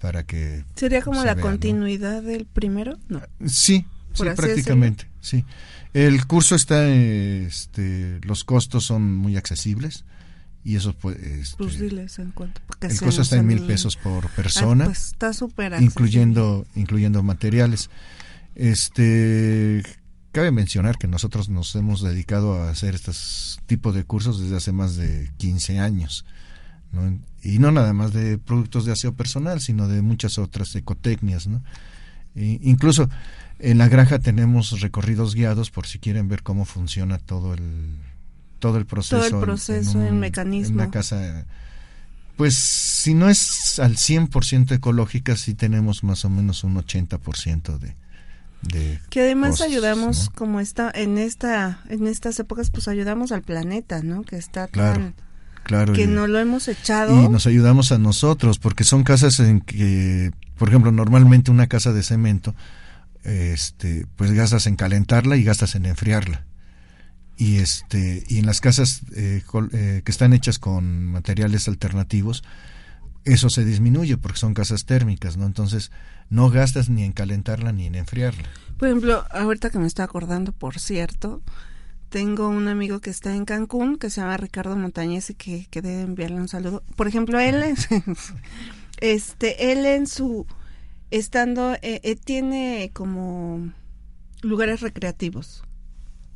para 0.00 0.22
que... 0.22 0.64
¿Sería 0.76 1.02
como 1.02 1.24
la 1.24 1.34
continuidad 1.34 2.22
del 2.22 2.46
primero? 2.46 3.00
No. 3.08 3.20
Sí, 3.46 3.84
sí 4.12 4.22
prácticamente, 4.36 5.08
sí. 5.20 5.44
El 5.92 6.24
curso 6.28 6.54
está, 6.54 6.88
este, 6.88 8.20
los 8.22 8.44
costos 8.44 8.84
son 8.84 9.12
muy 9.12 9.36
accesibles 9.36 10.04
y 10.62 10.76
eso 10.76 10.92
pues, 10.92 11.16
este, 11.18 11.56
pues 11.56 11.80
diles 11.80 12.20
en 12.20 12.30
cuanto 12.30 12.60
el 12.80 12.96
costo 12.96 13.22
está 13.22 13.38
en 13.38 13.46
mil 13.46 13.62
pesos 13.62 13.96
por 13.96 14.28
persona 14.30 14.84
pues 14.84 15.06
está 15.06 15.32
súper 15.32 15.80
incluyendo 15.80 16.66
incluyendo 16.74 17.22
materiales 17.22 17.90
este 18.54 19.82
cabe 20.32 20.50
mencionar 20.50 20.98
que 20.98 21.08
nosotros 21.08 21.48
nos 21.48 21.74
hemos 21.74 22.02
dedicado 22.02 22.54
a 22.54 22.70
hacer 22.70 22.94
estos 22.94 23.60
tipos 23.66 23.94
de 23.94 24.04
cursos 24.04 24.40
desde 24.40 24.56
hace 24.56 24.72
más 24.72 24.96
de 24.96 25.30
15 25.38 25.78
años 25.78 26.24
y 27.42 27.58
no 27.58 27.70
nada 27.70 27.92
más 27.92 28.12
de 28.12 28.38
productos 28.38 28.84
de 28.84 28.92
aseo 28.92 29.12
personal 29.12 29.60
sino 29.60 29.88
de 29.88 30.00
muchas 30.00 30.38
otras 30.38 30.74
ecotecnias 30.74 31.46
no 31.46 31.62
incluso 32.34 33.10
en 33.58 33.78
la 33.78 33.88
granja 33.88 34.18
tenemos 34.18 34.80
recorridos 34.80 35.34
guiados 35.34 35.70
por 35.70 35.86
si 35.86 35.98
quieren 35.98 36.28
ver 36.28 36.42
cómo 36.42 36.64
funciona 36.64 37.18
todo 37.18 37.54
el 37.54 37.98
todo 38.58 38.78
el 38.78 38.86
proceso. 38.86 39.18
Todo 39.18 39.40
el 39.40 39.44
proceso, 39.44 40.04
en, 40.04 40.18
mecanismo. 40.18 40.80
En 40.80 40.86
la 40.86 40.90
casa. 40.90 41.46
Pues 42.36 42.54
si 42.54 43.14
no 43.14 43.28
es 43.28 43.78
al 43.80 43.96
100% 43.96 44.72
ecológica, 44.72 45.36
sí 45.36 45.54
tenemos 45.54 46.04
más 46.04 46.24
o 46.24 46.30
menos 46.30 46.62
un 46.62 46.76
80% 46.76 47.78
de, 47.78 47.96
de 48.62 49.00
que 49.10 49.20
además 49.20 49.60
ayudamos 49.60 50.30
como 50.30 50.60
está 50.60 50.90
en 50.92 51.18
esta 51.18 51.80
en 51.88 52.06
estas 52.06 52.38
épocas 52.40 52.70
pues 52.70 52.88
ayudamos 52.88 53.30
al 53.30 53.42
planeta 53.42 54.02
no 54.02 54.22
que 54.22 54.36
está 54.36 54.66
claro, 54.66 55.12
claro 55.62 55.92
que 55.92 56.06
no 56.06 56.26
lo 56.26 56.38
hemos 56.40 56.66
echado. 56.66 57.22
y 57.22 57.28
nos 57.28 57.46
ayudamos 57.46 57.92
a 57.92 57.98
nosotros 57.98 58.58
porque 58.58 58.84
son 58.84 59.04
casas 59.04 59.38
en 59.40 59.60
que 59.60 60.32
por 60.56 60.68
ejemplo 60.68 60.90
normalmente 60.90 61.50
una 61.50 61.68
casa 61.68 61.92
de 61.92 62.02
cemento 62.02 62.54
este, 63.28 64.06
pues 64.16 64.32
gastas 64.32 64.66
en 64.66 64.76
calentarla 64.76 65.36
y 65.36 65.44
gastas 65.44 65.74
en 65.74 65.86
enfriarla. 65.86 66.44
Y, 67.36 67.58
este, 67.58 68.24
y 68.26 68.38
en 68.38 68.46
las 68.46 68.60
casas 68.60 69.02
eh, 69.14 69.42
eh, 69.72 70.02
que 70.04 70.10
están 70.10 70.32
hechas 70.32 70.58
con 70.58 71.06
materiales 71.06 71.68
alternativos, 71.68 72.42
eso 73.32 73.50
se 73.50 73.64
disminuye 73.64 74.16
porque 74.16 74.38
son 74.38 74.54
casas 74.54 74.84
térmicas, 74.84 75.36
¿no? 75.36 75.46
Entonces, 75.46 75.90
no 76.30 76.50
gastas 76.50 76.88
ni 76.88 77.04
en 77.04 77.12
calentarla 77.12 77.72
ni 77.72 77.86
en 77.86 77.94
enfriarla. 77.94 78.48
Por 78.78 78.88
ejemplo, 78.88 79.24
ahorita 79.30 79.70
que 79.70 79.78
me 79.78 79.86
estoy 79.86 80.04
acordando, 80.04 80.52
por 80.52 80.78
cierto, 80.78 81.42
tengo 82.08 82.48
un 82.48 82.68
amigo 82.68 83.00
que 83.00 83.10
está 83.10 83.34
en 83.34 83.44
Cancún 83.44 83.98
que 83.98 84.10
se 84.10 84.20
llama 84.20 84.36
Ricardo 84.36 84.76
Montañez 84.76 85.30
y 85.30 85.34
que, 85.34 85.66
que 85.70 85.82
debe 85.82 86.02
enviarle 86.02 86.36
un 86.36 86.48
saludo. 86.48 86.82
Por 86.96 87.06
ejemplo, 87.06 87.38
él, 87.38 87.62
este, 89.00 89.72
él 89.72 89.84
en 89.84 90.06
su 90.06 90.46
estando, 91.10 91.74
eh, 91.74 92.00
eh, 92.02 92.16
tiene 92.16 92.90
como 92.92 93.72
lugares 94.42 94.80
recreativos. 94.80 95.62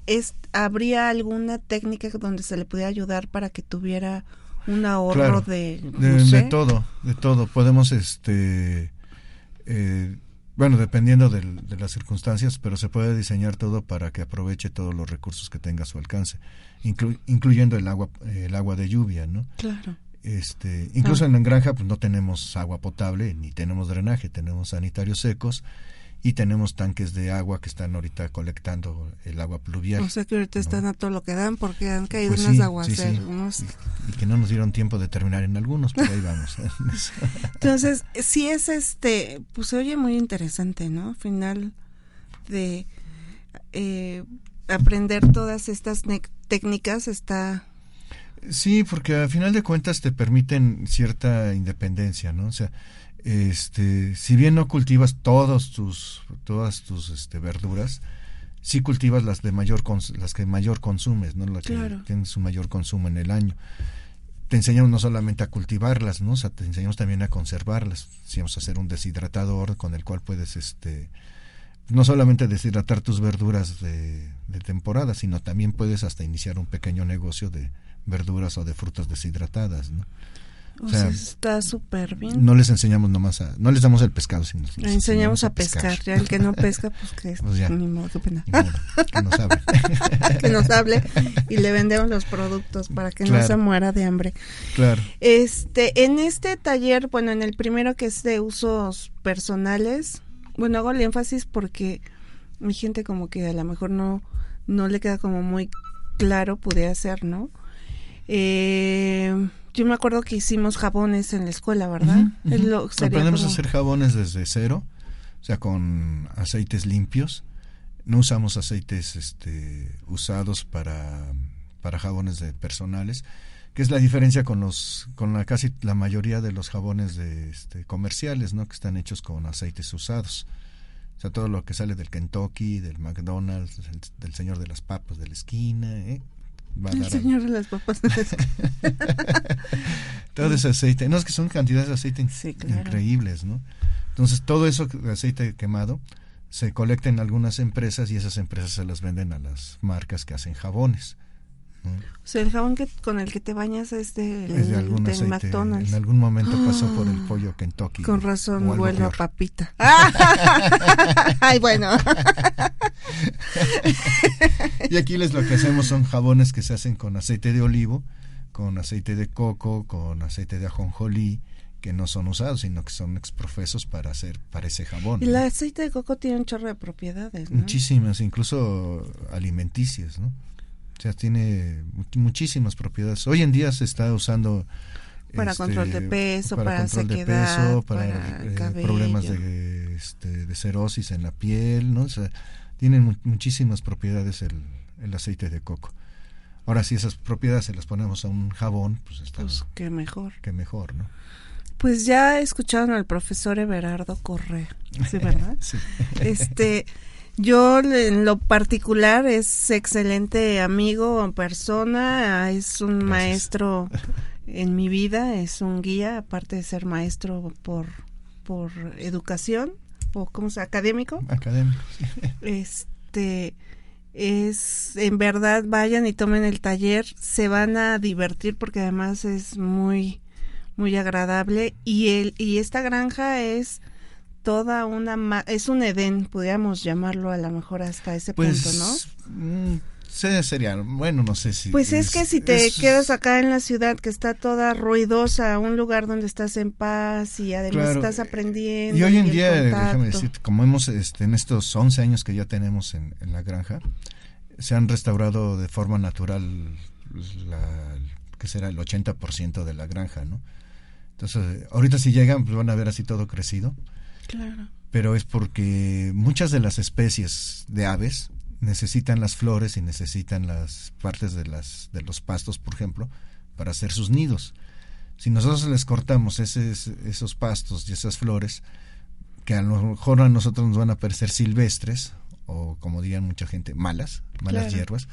Es, 0.07 0.35
¿Habría 0.53 1.09
alguna 1.09 1.59
técnica 1.59 2.09
donde 2.11 2.43
se 2.43 2.57
le 2.57 2.65
pudiera 2.65 2.89
ayudar 2.89 3.29
para 3.29 3.51
que 3.51 3.63
tuviera 3.63 4.25
un 4.67 4.85
ahorro 4.87 5.41
de, 5.41 5.81
de, 5.81 6.43
todo, 6.45 6.85
de 7.03 7.15
todo. 7.15 7.47
Podemos, 7.47 7.93
este, 7.93 8.91
eh, 9.67 10.17
bueno, 10.57 10.77
dependiendo 10.77 11.29
de, 11.29 11.43
las 11.77 11.93
circunstancias, 11.93 12.59
pero 12.59 12.77
se 12.77 12.89
puede 12.89 13.17
diseñar 13.17 13.57
todo 13.57 13.83
para 13.83 14.11
que 14.11 14.23
aproveche 14.23 14.71
todos 14.71 14.95
los 14.95 15.11
recursos 15.11 15.51
que 15.51 15.59
tenga 15.59 15.83
a 15.83 15.87
su 15.87 15.99
alcance, 15.99 16.39
incluyendo 17.27 17.77
el 17.77 17.89
agua, 17.89 18.09
el 18.27 18.55
agua 18.55 18.77
de 18.77 18.89
lluvia, 18.89 19.27
¿no? 19.27 19.47
Claro. 19.57 19.97
Este, 20.23 20.89
incluso 20.95 21.25
en 21.25 21.33
la 21.33 21.41
granja 21.41 21.73
pues 21.73 21.85
no 21.85 21.97
tenemos 21.97 22.57
agua 22.57 22.79
potable 22.79 23.35
ni 23.35 23.51
tenemos 23.51 23.89
drenaje, 23.89 24.29
tenemos 24.29 24.69
sanitarios 24.69 25.19
secos 25.19 25.65
y 26.23 26.35
tenemos 26.35 26.77
tanques 26.77 27.15
de 27.15 27.33
agua 27.33 27.61
que 27.61 27.69
están 27.69 27.95
ahorita 27.97 28.29
colectando 28.29 29.11
el 29.25 29.41
agua 29.41 29.59
pluvial. 29.59 30.03
O 30.03 30.09
sea 30.09 30.25
que 30.25 30.37
ahorita 30.37 30.61
están 30.61 30.87
a 30.87 30.93
todo 30.93 31.11
lo 31.11 31.23
que 31.23 31.35
dan 31.35 31.57
porque 31.57 31.91
han 31.91 32.07
caído 32.07 32.35
pues 32.35 32.47
unas 32.47 32.61
aguas 32.61 32.89
Y, 32.89 34.13
que 34.19 34.27
no 34.27 34.37
nos 34.37 34.49
dieron 34.49 34.71
tiempo 34.71 34.99
de 34.99 35.09
terminar 35.09 35.43
en 35.43 35.57
algunos, 35.57 35.93
pero 35.93 36.13
ahí 36.13 36.21
vamos. 36.21 36.57
Entonces, 37.55 38.05
sí 38.15 38.49
es 38.49 38.69
este, 38.69 39.43
pues 39.53 39.69
se 39.69 39.79
oye 39.79 39.97
muy 39.97 40.17
interesante, 40.17 40.89
¿no? 40.91 41.11
Al 41.11 41.17
final 41.17 41.73
de 42.49 42.87
eh, 43.73 44.23
aprender 44.69 45.33
todas 45.33 45.69
estas 45.69 46.03
técnicas 46.49 47.09
está 47.09 47.65
Sí, 48.51 48.83
porque 48.83 49.15
a 49.15 49.29
final 49.29 49.53
de 49.53 49.63
cuentas 49.63 50.01
te 50.01 50.11
permiten 50.11 50.87
cierta 50.89 51.55
independencia, 51.55 52.33
¿no? 52.33 52.47
O 52.47 52.53
sea, 52.53 52.73
este, 53.25 54.15
si 54.17 54.37
bien 54.37 54.55
no 54.55 54.69
cultivas 54.69 55.17
todos 55.23 55.73
tus, 55.73 56.23
todas 56.45 56.83
tus 56.83 57.11
este, 57.11 57.39
verduras, 57.39 58.03
sí 58.61 58.81
cultivas 58.81 59.25
las 59.25 59.43
de 59.43 59.53
mayor 59.53 59.83
las 60.19 60.35
que 60.35 60.47
mayor 60.47 60.81
consumes, 60.81 61.37
¿no? 61.37 61.47
Las 61.47 61.65
que 61.65 61.77
tienen 62.07 62.27
su 62.27 62.41
mayor 62.41 62.69
consumo 62.69 63.09
en 63.09 63.17
el 63.19 63.31
año. 63.31 63.55
Te 64.49 64.57
enseñamos 64.57 64.91
no 64.91 64.99
solamente 64.99 65.43
a 65.45 65.47
cultivarlas, 65.47 66.21
¿no? 66.21 66.33
O 66.33 66.37
sea, 66.37 66.51
te 66.51 66.65
enseñamos 66.65 66.97
también 66.97 67.23
a 67.23 67.29
conservarlas. 67.29 68.09
Si 68.25 68.41
vamos 68.41 68.57
a 68.57 68.61
hacer 68.61 68.79
un 68.79 68.89
deshidratador 68.89 69.77
con 69.77 69.95
el 69.95 70.05
cual 70.05 70.21
puedes, 70.21 70.57
este, 70.57 71.09
no 71.89 72.05
solamente 72.05 72.49
deshidratar 72.49 73.01
tus 73.01 73.21
verduras 73.21 73.81
de, 73.81 74.31
de 74.49 74.59
temporada, 74.59 75.15
sino 75.15 75.41
también 75.41 75.73
puedes 75.73 76.05
hasta 76.05 76.23
iniciar 76.23 76.59
un 76.59 76.67
pequeño 76.67 77.07
negocio 77.07 77.49
de, 77.49 77.71
verduras 78.07 78.59
o 78.59 78.65
de 78.65 78.75
frutas 78.75 79.09
deshidratadas, 79.09 79.91
¿no? 79.91 80.05
O, 80.81 80.89
sea, 80.89 81.09
está 81.09 81.63
súper 81.63 82.17
bien. 82.17 82.45
No 82.45 82.55
les 82.55 82.69
enseñamos 82.69 83.11
nomás 83.11 83.41
a, 83.41 83.55
no 83.59 83.71
les 83.71 83.83
damos 83.83 84.03
el 84.03 84.11
pescado, 84.11 84.45
sino 84.45 84.65
les 84.77 84.93
enseñamos, 84.93 85.45
a, 85.45 85.55
pescar. 85.55 85.99
Ya 86.03 86.15
el 86.15 86.29
que 86.29 86.39
no 86.39 86.53
pesca, 86.55 86.91
pues 86.91 87.13
que 87.13 87.43
pues 87.43 87.57
ya, 87.57 87.69
ni 87.69 87.87
modo, 87.87 88.09
qué 88.09 88.19
pena. 88.19 88.45
que 88.45 89.23
nos 89.23 89.39
hable. 89.39 89.61
que 90.41 90.49
nos 90.49 90.71
hable 90.71 91.03
y 91.49 91.59
le 91.59 91.73
vendemos 91.73 92.09
los 92.09 92.25
productos 92.25 92.89
para 92.89 93.11
que 93.11 93.25
no 93.25 93.43
se 93.43 93.57
muera 93.57 93.93
de 93.93 94.05
hambre. 94.05 94.35
Claro. 94.75 95.01
Este, 95.21 96.05
en 96.05 96.19
este 96.19 96.57
taller, 96.57 97.09
bueno, 97.09 97.31
en 97.31 97.43
el 97.43 97.55
primero 97.55 97.95
que 97.95 98.07
es 98.07 98.23
de 98.23 98.41
usos 98.41 99.13
personales, 99.23 100.23
bueno, 100.57 100.79
hago 100.79 100.91
el 100.91 101.01
énfasis 101.01 101.47
porque 101.47 102.01
mi 102.59 102.75
gente 102.75 103.05
como 103.05 103.29
que 103.29 103.47
a 103.47 103.53
lo 103.53 103.65
mejor 103.65 103.91
no, 103.91 104.23
no 104.67 104.89
le 104.89 105.01
queda 105.01 105.19
como 105.19 105.43
muy 105.43 105.69
claro, 106.19 106.57
pudiera 106.57 106.95
ser, 106.95 107.25
¿no? 107.25 107.51
Eh, 108.29 109.49
yo 109.75 109.87
me 109.87 109.95
acuerdo 109.95 110.23
que 110.23 110.37
hicimos 110.37 110.77
jabones 110.77 111.33
en 111.33 111.45
la 111.45 111.51
escuela, 111.51 111.89
¿verdad? 111.89 112.27
Aprendemos 112.45 113.45
a 113.45 113.47
hacer 113.47 113.69
jabones 113.69 114.15
desde 114.15 114.45
cero, 114.47 114.85
o 115.41 115.45
sea, 115.45 115.59
con 115.59 116.29
aceites 116.37 116.87
limpios. 116.87 117.45
No 118.05 118.19
usamos 118.19 118.57
aceites 118.57 119.17
este, 119.17 119.91
usados 120.07 120.65
para, 120.65 121.33
para 121.81 121.99
jabones 121.99 122.39
de 122.41 122.53
personales, 122.53 123.25
que 123.75 123.83
es 123.83 123.91
la 123.91 123.99
diferencia 123.99 124.45
con 124.45 124.61
los 124.61 125.09
con 125.15 125.33
la 125.33 125.45
casi 125.45 125.73
la 125.81 125.95
mayoría 125.95 126.41
de 126.41 126.53
los 126.53 126.69
jabones 126.69 127.17
de 127.17 127.49
este, 127.49 127.85
comerciales, 127.85 128.55
¿no? 128.55 128.67
Que 128.67 128.75
están 128.75 128.97
hechos 128.97 129.23
con 129.23 129.47
aceites 129.47 129.93
usados. 129.95 130.47
O 131.17 131.21
sea, 131.23 131.31
todo 131.31 131.49
lo 131.49 131.65
que 131.65 131.73
sale 131.73 131.95
del 131.95 132.11
Kentucky, 132.11 132.81
del 132.81 132.99
McDonald's, 132.99 133.81
del, 134.19 134.35
señor 134.35 134.59
de 134.59 134.67
las 134.67 134.81
papas 134.81 135.19
de 135.19 135.29
la 135.29 135.33
esquina, 135.33 135.97
¿eh? 136.01 136.21
El 136.93 137.09
señor 137.09 137.43
de 137.43 137.51
las 137.51 137.67
papas. 137.67 138.01
todo 140.35 140.55
ese 140.55 140.69
aceite, 140.69 141.09
no 141.09 141.17
es 141.17 141.25
que 141.25 141.33
son 141.33 141.49
cantidades 141.49 141.89
de 141.89 141.95
aceite 141.95 142.23
increíbles, 142.23 143.45
¿no? 143.45 143.61
Entonces 144.11 144.43
todo 144.43 144.67
eso 144.67 144.89
aceite 145.11 145.55
quemado 145.55 146.01
se 146.51 146.73
colecta 146.73 147.09
en 147.09 147.19
algunas 147.19 147.59
empresas 147.59 148.11
y 148.11 148.17
esas 148.17 148.37
empresas 148.37 148.73
se 148.73 148.85
las 148.85 149.01
venden 149.01 149.33
a 149.33 149.39
las 149.39 149.79
marcas 149.81 150.27
que 150.27 150.35
hacen 150.35 150.53
jabones. 150.53 151.17
O 151.85 152.27
sea, 152.27 152.43
el 152.43 152.51
jabón 152.53 152.77
que 152.77 152.87
con 153.03 153.19
el 153.19 153.33
que 153.33 153.41
te 153.41 153.53
bañas 153.53 153.93
es 153.93 154.15
de, 154.15 154.47
McDonald's. 155.27 155.89
En 155.89 155.97
algún 155.97 156.19
momento 156.19 156.53
pasó 156.65 156.87
por 156.95 157.09
el 157.09 157.19
pollo 157.23 157.57
Kentucky. 157.57 158.05
Con 158.05 158.21
razón 158.21 158.77
vuelvo 158.77 159.07
a 159.07 159.11
papita. 159.11 159.75
Ay, 161.41 161.59
bueno. 161.59 161.91
y 164.89 164.97
aquí 164.97 165.19
les 165.19 165.33
lo 165.33 165.47
que 165.47 165.55
hacemos 165.55 165.87
son 165.87 166.05
jabones 166.05 166.53
que 166.53 166.63
se 166.63 166.75
hacen 166.75 166.95
con 166.95 167.17
aceite 167.17 167.53
de 167.53 167.61
olivo, 167.61 168.05
con 168.53 168.79
aceite 168.79 169.17
de 169.17 169.27
coco, 169.27 169.85
con 169.89 170.23
aceite 170.23 170.61
de 170.61 170.67
ajonjolí, 170.67 171.41
que 171.81 171.93
no 171.93 172.07
son 172.07 172.29
usados, 172.29 172.61
sino 172.61 172.85
que 172.85 172.93
son 172.93 173.17
exprofesos 173.17 173.87
para 173.87 174.13
hacer 174.13 174.39
para 174.51 174.69
ese 174.69 174.85
jabón. 174.85 175.21
Y 175.23 175.27
el 175.27 175.35
aceite 175.35 175.83
de 175.83 175.91
coco 175.91 176.17
tiene 176.17 176.37
un 176.37 176.45
chorro 176.45 176.69
de 176.69 176.77
propiedades, 176.77 177.51
Muchísimas, 177.51 178.21
incluso 178.21 179.11
alimenticias, 179.33 180.21
¿no? 180.21 180.33
O 181.03 181.05
sea, 181.05 181.15
tiene 181.15 181.83
muchísimas 182.15 182.77
propiedades. 182.77 183.27
Hoy 183.27 183.43
en 183.43 183.51
día 183.51 183.73
se 183.73 183.83
está 183.83 184.15
usando 184.15 184.65
para 185.35 185.51
este, 185.51 185.65
control 185.65 185.91
de 185.91 186.01
peso, 186.03 186.55
para, 186.55 186.77
control 186.79 187.09
de 187.09 187.27
peso, 187.27 187.83
para, 187.83 188.07
eh, 188.45 188.83
problemas 188.85 189.25
de, 189.25 189.97
este, 189.97 190.47
de 190.47 190.55
cerosis 190.55 191.11
en 191.11 191.25
la 191.25 191.33
piel, 191.33 191.93
¿no? 191.93 192.03
O 192.03 192.09
sea, 192.09 192.31
tiene 192.77 193.01
muchísimas 193.25 193.83
propiedades 193.83 194.43
el, 194.43 194.63
el 195.03 195.13
aceite 195.13 195.51
de 195.51 195.61
coco. 195.61 195.93
Ahora, 196.67 196.85
si 196.85 196.95
esas 196.95 197.17
propiedades 197.17 197.65
se 197.65 197.75
las 197.75 197.87
ponemos 197.87 198.25
a 198.25 198.29
un 198.29 198.51
jabón, 198.51 199.01
pues 199.05 199.23
está. 199.23 199.43
Pues 199.43 199.65
qué 199.75 199.91
mejor. 199.91 200.35
Qué 200.41 200.53
mejor, 200.53 200.95
¿no? 200.95 201.09
Pues 201.79 202.07
ya 202.07 202.39
escucharon 202.39 202.93
al 202.93 203.07
profesor 203.07 203.59
Everardo 203.59 204.15
Correa, 204.23 204.69
¿sí, 205.11 205.19
verdad? 205.19 205.57
sí. 205.61 205.79
Este, 206.21 206.87
yo 207.37 207.81
en 207.81 208.25
lo 208.25 208.39
particular 208.39 209.27
es 209.27 209.71
excelente 209.71 210.61
amigo, 210.61 211.33
persona, 211.33 212.51
es 212.51 212.81
un 212.81 213.05
maestro 213.05 213.89
en 214.47 214.77
mi 214.77 214.89
vida, 214.89 215.37
es 215.37 215.63
un 215.63 215.83
guía, 215.83 216.19
aparte 216.19 216.57
de 216.57 216.63
ser 216.63 216.85
maestro 216.85 217.53
por, 217.63 217.87
por 218.45 218.71
educación, 218.99 219.73
o 220.15 220.27
como 220.27 220.51
se 220.51 220.61
académico. 220.61 221.23
Académico. 221.29 221.81
Este 222.43 223.55
es 224.15 224.97
en 224.97 225.17
verdad 225.17 225.65
vayan 225.67 226.07
y 226.07 226.13
tomen 226.13 226.45
el 226.45 226.61
taller, 226.61 227.07
se 227.19 227.49
van 227.49 227.77
a 227.77 227.99
divertir 227.99 228.57
porque 228.57 228.81
además 228.81 229.25
es 229.25 229.57
muy 229.57 230.21
muy 230.77 230.97
agradable 230.97 231.75
y 231.85 232.09
el 232.09 232.35
y 232.37 232.59
esta 232.59 232.83
granja 232.83 233.41
es 233.41 233.81
toda 234.43 234.87
una 234.87 235.45
es 235.47 235.69
un 235.69 235.83
Edén, 235.83 236.27
podríamos 236.27 236.83
llamarlo 236.83 237.31
a 237.31 237.37
lo 237.37 237.51
mejor 237.51 237.83
hasta 237.83 238.15
ese 238.15 238.35
pues, 238.35 238.63
punto, 238.63 238.79
¿no? 238.79 239.35
Mm, 239.35 239.81
sería, 240.13 240.77
bueno, 240.77 241.23
no 241.23 241.35
sé 241.35 241.53
si. 241.53 241.71
Pues 241.71 241.93
es, 241.93 242.11
que 242.11 242.27
si 242.27 242.41
te 242.41 242.71
quedas 242.71 243.11
acá 243.11 243.41
en 243.41 243.51
la 243.51 243.61
ciudad 243.61 243.97
que 243.97 244.11
está 244.11 244.35
toda 244.35 244.75
ruidosa, 244.75 245.59
un 245.59 245.77
lugar 245.77 246.07
donde 246.07 246.27
estás 246.27 246.57
en 246.57 246.73
paz 246.73 247.41
y 247.41 247.55
además 247.55 247.97
estás 247.97 248.19
aprendiendo. 248.19 248.99
Y 248.99 249.03
hoy 249.03 249.17
en 249.17 249.31
día, 249.31 249.51
déjame 249.53 250.07
decirte, 250.07 250.39
como 250.41 250.63
hemos 250.63 250.89
este, 250.89 251.25
en 251.25 251.35
estos 251.35 251.75
11 251.75 252.03
años 252.03 252.25
que 252.25 252.35
ya 252.35 252.45
tenemos 252.45 252.95
en, 252.95 253.15
en 253.21 253.33
la 253.33 253.43
granja, 253.43 253.81
se 254.59 254.75
han 254.75 254.89
restaurado 254.89 255.57
de 255.57 255.69
forma 255.69 255.99
natural 255.99 256.77
pues, 257.11 257.37
la, 257.47 257.61
que 258.39 258.49
será 258.49 258.69
el 258.69 258.77
80% 258.77 259.65
de 259.65 259.75
la 259.75 259.87
granja, 259.87 260.25
¿no? 260.25 260.41
Entonces, 261.13 261.67
ahorita 261.71 261.99
si 261.99 262.13
llegan, 262.13 262.45
pues 262.45 262.57
van 262.57 262.71
a 262.71 262.75
ver 262.75 262.89
así 262.89 263.05
todo 263.05 263.29
crecido. 263.29 263.75
Claro. 264.33 264.69
Pero 264.91 265.15
es 265.15 265.25
porque 265.25 266.13
muchas 266.15 266.51
de 266.51 266.61
las 266.61 266.79
especies 266.79 267.67
de 267.69 267.85
aves 267.85 268.31
necesitan 268.61 269.21
las 269.21 269.37
flores 269.37 269.77
y 269.77 269.83
necesitan 269.83 270.47
las 270.47 270.95
partes 271.03 271.35
de 271.35 271.45
las 271.45 271.91
de 271.93 272.01
los 272.01 272.23
pastos, 272.23 272.59
por 272.59 272.73
ejemplo, 272.73 273.11
para 273.57 273.73
hacer 273.73 273.93
sus 273.93 274.09
nidos. 274.09 274.55
Si 275.19 275.29
nosotros 275.29 275.67
les 275.67 275.85
cortamos 275.85 276.41
esos 276.41 277.35
pastos 277.35 277.89
y 277.89 277.93
esas 277.93 278.17
flores, 278.17 278.63
que 279.45 279.55
a 279.55 279.63
lo 279.63 279.83
mejor 279.83 280.23
a 280.23 280.31
nosotros 280.31 280.67
nos 280.67 280.79
van 280.79 280.91
a 280.91 280.97
parecer 280.97 281.29
silvestres 281.29 282.15
o 282.47 282.77
como 282.81 283.03
dirían 283.03 283.25
mucha 283.25 283.47
gente 283.47 283.75
malas, 283.75 284.23
malas 284.43 284.73
hierbas, 284.73 285.09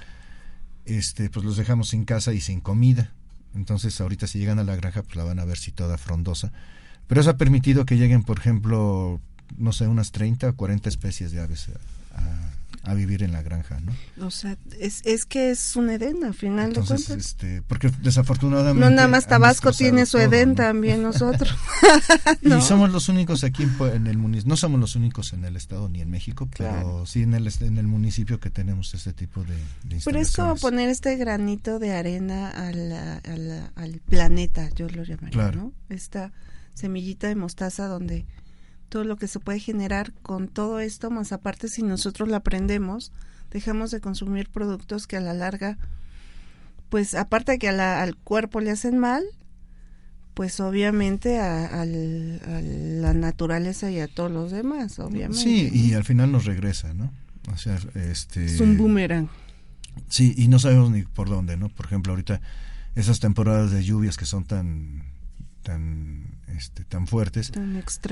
este, 0.85 1.29
pues 1.29 1.45
los 1.45 1.57
dejamos 1.57 1.89
sin 1.89 2.05
casa 2.05 2.33
y 2.33 2.39
sin 2.39 2.61
comida. 2.61 3.11
Entonces 3.53 3.99
ahorita 3.99 4.27
si 4.27 4.39
llegan 4.39 4.59
a 4.59 4.63
la 4.63 4.77
granja 4.77 5.03
pues 5.03 5.17
la 5.17 5.25
van 5.25 5.39
a 5.39 5.45
ver 5.45 5.57
si 5.57 5.71
toda 5.71 5.97
frondosa. 5.97 6.53
Pero 7.09 7.21
eso 7.21 7.31
ha 7.31 7.37
permitido 7.37 7.85
que 7.87 7.97
lleguen, 7.97 8.21
por 8.21 8.37
ejemplo, 8.37 9.19
no 9.57 9.73
sé, 9.73 9.87
unas 9.87 10.11
30 10.11 10.49
o 10.49 10.55
40 10.55 10.89
especies 10.89 11.31
de 11.31 11.41
aves 11.41 11.69
a, 12.83 12.93
vivir 12.93 13.21
en 13.21 13.31
la 13.31 13.43
granja, 13.43 13.79
¿no? 13.79 14.25
O 14.25 14.31
sea, 14.31 14.57
es, 14.79 15.01
es 15.05 15.25
que 15.25 15.51
es 15.51 15.75
un 15.75 15.91
Edén 15.91 16.23
al 16.23 16.33
final 16.33 16.73
de 16.73 16.81
cuentas. 16.81 17.09
Este, 17.09 17.61
porque 17.67 17.91
desafortunadamente... 18.01 18.79
No, 18.79 18.89
nada 18.89 19.07
más 19.07 19.27
Tabasco 19.27 19.71
tiene 19.71 20.07
su 20.07 20.17
Edén 20.17 20.55
también 20.55 21.03
nosotros. 21.03 21.55
Y 22.41 22.49
somos 22.61 22.91
los 22.91 23.07
únicos 23.07 23.43
aquí 23.43 23.63
en, 23.63 24.07
el 24.07 24.17
municipio, 24.17 24.49
no 24.49 24.57
somos 24.57 24.79
los 24.79 24.95
únicos 24.95 25.33
en 25.33 25.45
el 25.45 25.55
estado 25.55 25.87
ni 25.87 26.01
en 26.01 26.09
México, 26.09 26.49
pero 26.57 27.05
sí 27.05 27.23
en 27.23 27.35
el, 27.35 27.51
en 27.61 27.77
el 27.77 27.85
municipio 27.85 28.39
que 28.39 28.49
tenemos 28.49 28.93
este 28.95 29.13
tipo 29.13 29.43
de, 29.43 29.55
de 29.83 30.01
Pero 30.03 30.19
es 30.19 30.35
como 30.35 30.55
poner 30.55 30.89
este 30.89 31.15
granito 31.15 31.77
de 31.77 31.93
arena 31.93 32.49
al, 32.49 32.91
al, 33.75 34.01
planeta, 34.09 34.69
yo 34.75 34.89
lo 34.89 35.03
llamaría, 35.03 35.51
¿no? 35.51 35.73
Esta 35.89 36.31
semillita 36.79 37.27
de 37.27 37.35
mostaza 37.35 37.87
donde 37.87 38.25
todo 38.89 39.03
lo 39.03 39.17
que 39.17 39.27
se 39.27 39.39
puede 39.39 39.59
generar 39.59 40.13
con 40.21 40.47
todo 40.47 40.79
esto, 40.79 41.11
más 41.11 41.31
aparte 41.31 41.67
si 41.67 41.83
nosotros 41.83 42.27
la 42.27 42.37
aprendemos, 42.37 43.11
dejamos 43.51 43.91
de 43.91 44.01
consumir 44.01 44.49
productos 44.49 45.07
que 45.07 45.17
a 45.17 45.21
la 45.21 45.33
larga, 45.33 45.77
pues 46.89 47.13
aparte 47.13 47.53
de 47.53 47.59
que 47.59 47.69
al 47.69 48.15
cuerpo 48.15 48.61
le 48.61 48.71
hacen 48.71 48.97
mal, 48.97 49.23
pues 50.33 50.59
obviamente 50.59 51.39
a, 51.39 51.85
la 51.85 53.13
naturaleza 53.13 53.91
y 53.91 53.99
a 53.99 54.07
todos 54.07 54.31
los 54.31 54.51
demás, 54.51 54.97
obviamente. 54.99 55.43
Sí, 55.43 55.69
y 55.71 55.93
al 55.93 56.03
final 56.03 56.31
nos 56.31 56.45
regresa, 56.45 56.93
¿no? 56.93 57.11
O 57.51 57.57
sea, 57.57 57.77
este... 57.95 58.45
Es 58.45 58.59
un 58.59 58.77
boomerang. 58.77 59.27
Sí, 60.07 60.33
y 60.37 60.47
no 60.47 60.59
sabemos 60.59 60.91
ni 60.91 61.03
por 61.03 61.29
dónde, 61.29 61.57
¿no? 61.57 61.69
Por 61.69 61.85
ejemplo, 61.85 62.13
ahorita 62.13 62.41
esas 62.95 63.19
temporadas 63.19 63.71
de 63.71 63.83
lluvias 63.83 64.17
que 64.17 64.25
son 64.25 64.45
tan 64.45 65.03
tan 65.69 66.39
este, 66.47 66.83
tan 66.83 67.05
fuertes, 67.05 67.51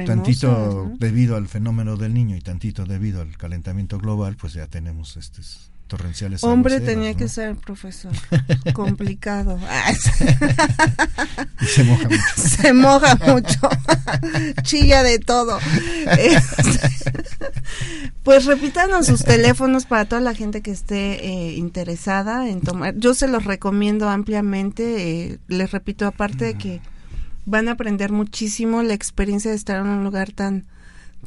tantito 0.06 0.92
debido 1.00 1.36
al 1.36 1.48
fenómeno 1.48 1.98
del 1.98 2.14
niño 2.14 2.36
y 2.36 2.42
tantito 2.42 2.86
debido 2.86 3.22
al 3.22 3.36
calentamiento 3.36 3.98
global, 3.98 4.38
pues 4.40 4.54
ya 4.54 4.68
tenemos 4.68 5.18
estos 5.18 5.72
torrenciales. 5.88 6.44
Hombre 6.44 6.80
tenía 6.80 7.16
que 7.16 7.28
ser 7.28 7.56
profesor, 7.56 8.14
complicado. 8.74 9.60
y 11.62 11.66
se 11.66 11.84
moja 11.84 12.04
mucho. 12.04 12.24
Se 12.36 12.74
moja 12.74 13.16
mucho, 13.26 13.70
chilla 14.62 15.02
de 15.02 15.18
todo. 15.18 15.58
Este, 16.18 17.24
pues 18.22 18.46
repítanos 18.46 19.08
sus 19.08 19.24
teléfonos 19.24 19.86
para 19.86 20.06
toda 20.06 20.22
la 20.22 20.36
gente 20.36 20.62
que 20.62 20.72
esté 20.72 21.26
eh, 21.26 21.54
interesada 21.54 22.50
en 22.50 22.62
tomar. 22.62 22.96
Yo 22.98 23.16
se 23.16 23.28
los 23.28 23.46
recomiendo 23.46 24.10
ampliamente. 24.10 25.32
Eh, 25.32 25.40
les 25.48 25.72
repito, 25.72 26.06
aparte 26.06 26.46
de 26.46 26.54
que 26.56 26.82
van 27.48 27.70
a 27.70 27.72
aprender 27.72 28.12
muchísimo 28.12 28.84
la 28.84 28.94
experiencia 28.94 29.50
de 29.50 29.58
estar 29.58 29.80
en 29.80 29.88
un 29.88 30.04
lugar 30.04 30.32
tan 30.32 30.66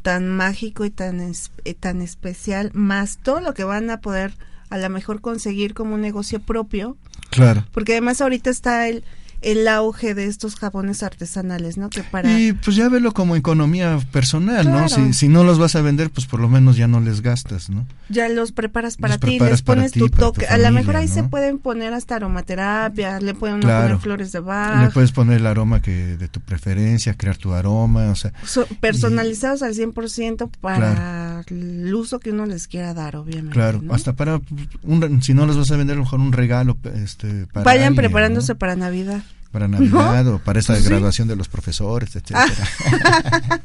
tan 0.03 0.29
mágico 0.29 0.85
y 0.85 0.89
tan 0.89 1.19
eh, 1.19 1.73
tan 1.73 2.01
especial 2.01 2.71
más 2.73 3.17
todo 3.17 3.41
lo 3.41 3.53
que 3.53 3.65
van 3.65 3.89
a 3.89 3.99
poder 3.99 4.33
a 4.69 4.77
lo 4.77 4.89
mejor 4.89 5.19
conseguir 5.19 5.73
como 5.73 5.95
un 5.95 6.01
negocio 6.01 6.39
propio. 6.39 6.95
Claro. 7.29 7.65
Porque 7.73 7.93
además 7.93 8.21
ahorita 8.21 8.49
está 8.49 8.87
el 8.87 9.03
el 9.41 9.67
auge 9.67 10.13
de 10.13 10.27
estos 10.27 10.55
jabones 10.55 11.03
artesanales, 11.03 11.77
¿no? 11.77 11.89
Que 11.89 12.03
para 12.03 12.39
y 12.39 12.53
pues 12.53 12.75
ya 12.75 12.89
velo 12.89 13.11
como 13.11 13.35
economía 13.35 13.99
personal, 14.11 14.69
¿no? 14.69 14.87
Si, 14.87 15.13
si 15.13 15.27
no 15.27 15.43
los 15.43 15.57
vas 15.57 15.75
a 15.75 15.81
vender, 15.81 16.09
pues 16.11 16.27
por 16.27 16.39
lo 16.39 16.47
menos 16.47 16.77
ya 16.77 16.87
no 16.87 16.99
les 16.99 17.21
gastas, 17.21 17.69
¿no? 17.69 17.85
Ya 18.09 18.29
los 18.29 18.51
preparas 18.51 18.97
para 18.97 19.17
ti, 19.17 19.39
les 19.39 19.61
pones 19.61 19.91
tu 19.91 20.09
toque. 20.09 20.45
a 20.45 20.57
lo 20.57 20.71
mejor 20.71 20.95
ahí 20.95 21.07
se 21.07 21.23
pueden 21.23 21.57
poner 21.57 21.93
hasta 21.93 22.15
aromaterapia, 22.17 23.19
le 23.19 23.33
pueden 23.33 23.61
poner 23.61 23.97
flores 23.97 24.31
de 24.31 24.39
bar. 24.39 24.85
Le 24.85 24.91
puedes 24.91 25.11
poner 25.11 25.37
el 25.37 25.47
aroma 25.47 25.81
que 25.81 26.17
de 26.17 26.27
tu 26.27 26.39
preferencia, 26.39 27.15
crear 27.15 27.37
tu 27.37 27.53
aroma, 27.53 28.09
o 28.09 28.15
sea. 28.15 28.33
personalizados 28.79 29.63
al 29.63 29.73
100% 29.73 30.49
para 30.61 31.43
el 31.47 31.93
uso 31.93 32.19
que 32.19 32.31
uno 32.31 32.45
les 32.45 32.67
quiera 32.67 32.93
dar, 32.93 33.15
obviamente. 33.15 33.53
Claro, 33.53 33.81
hasta 33.89 34.13
para, 34.13 34.39
un, 34.83 35.21
si 35.23 35.33
no 35.33 35.45
los 35.45 35.57
vas 35.57 35.71
a 35.71 35.77
vender, 35.77 35.95
a 35.95 35.97
lo 35.97 36.03
mejor 36.03 36.19
un 36.19 36.33
regalo 36.33 36.77
este, 36.95 37.47
para 37.47 37.63
Vayan 37.63 37.95
preparándose 37.95 38.55
para 38.55 38.75
Navidad 38.75 39.23
para 39.51 39.67
Navidad 39.67 40.27
o 40.27 40.39
para 40.39 40.59
esta 40.59 40.79
graduación 40.79 41.27
de 41.27 41.35
los 41.35 41.49
profesores, 41.49 42.15
etcétera. 42.15 42.45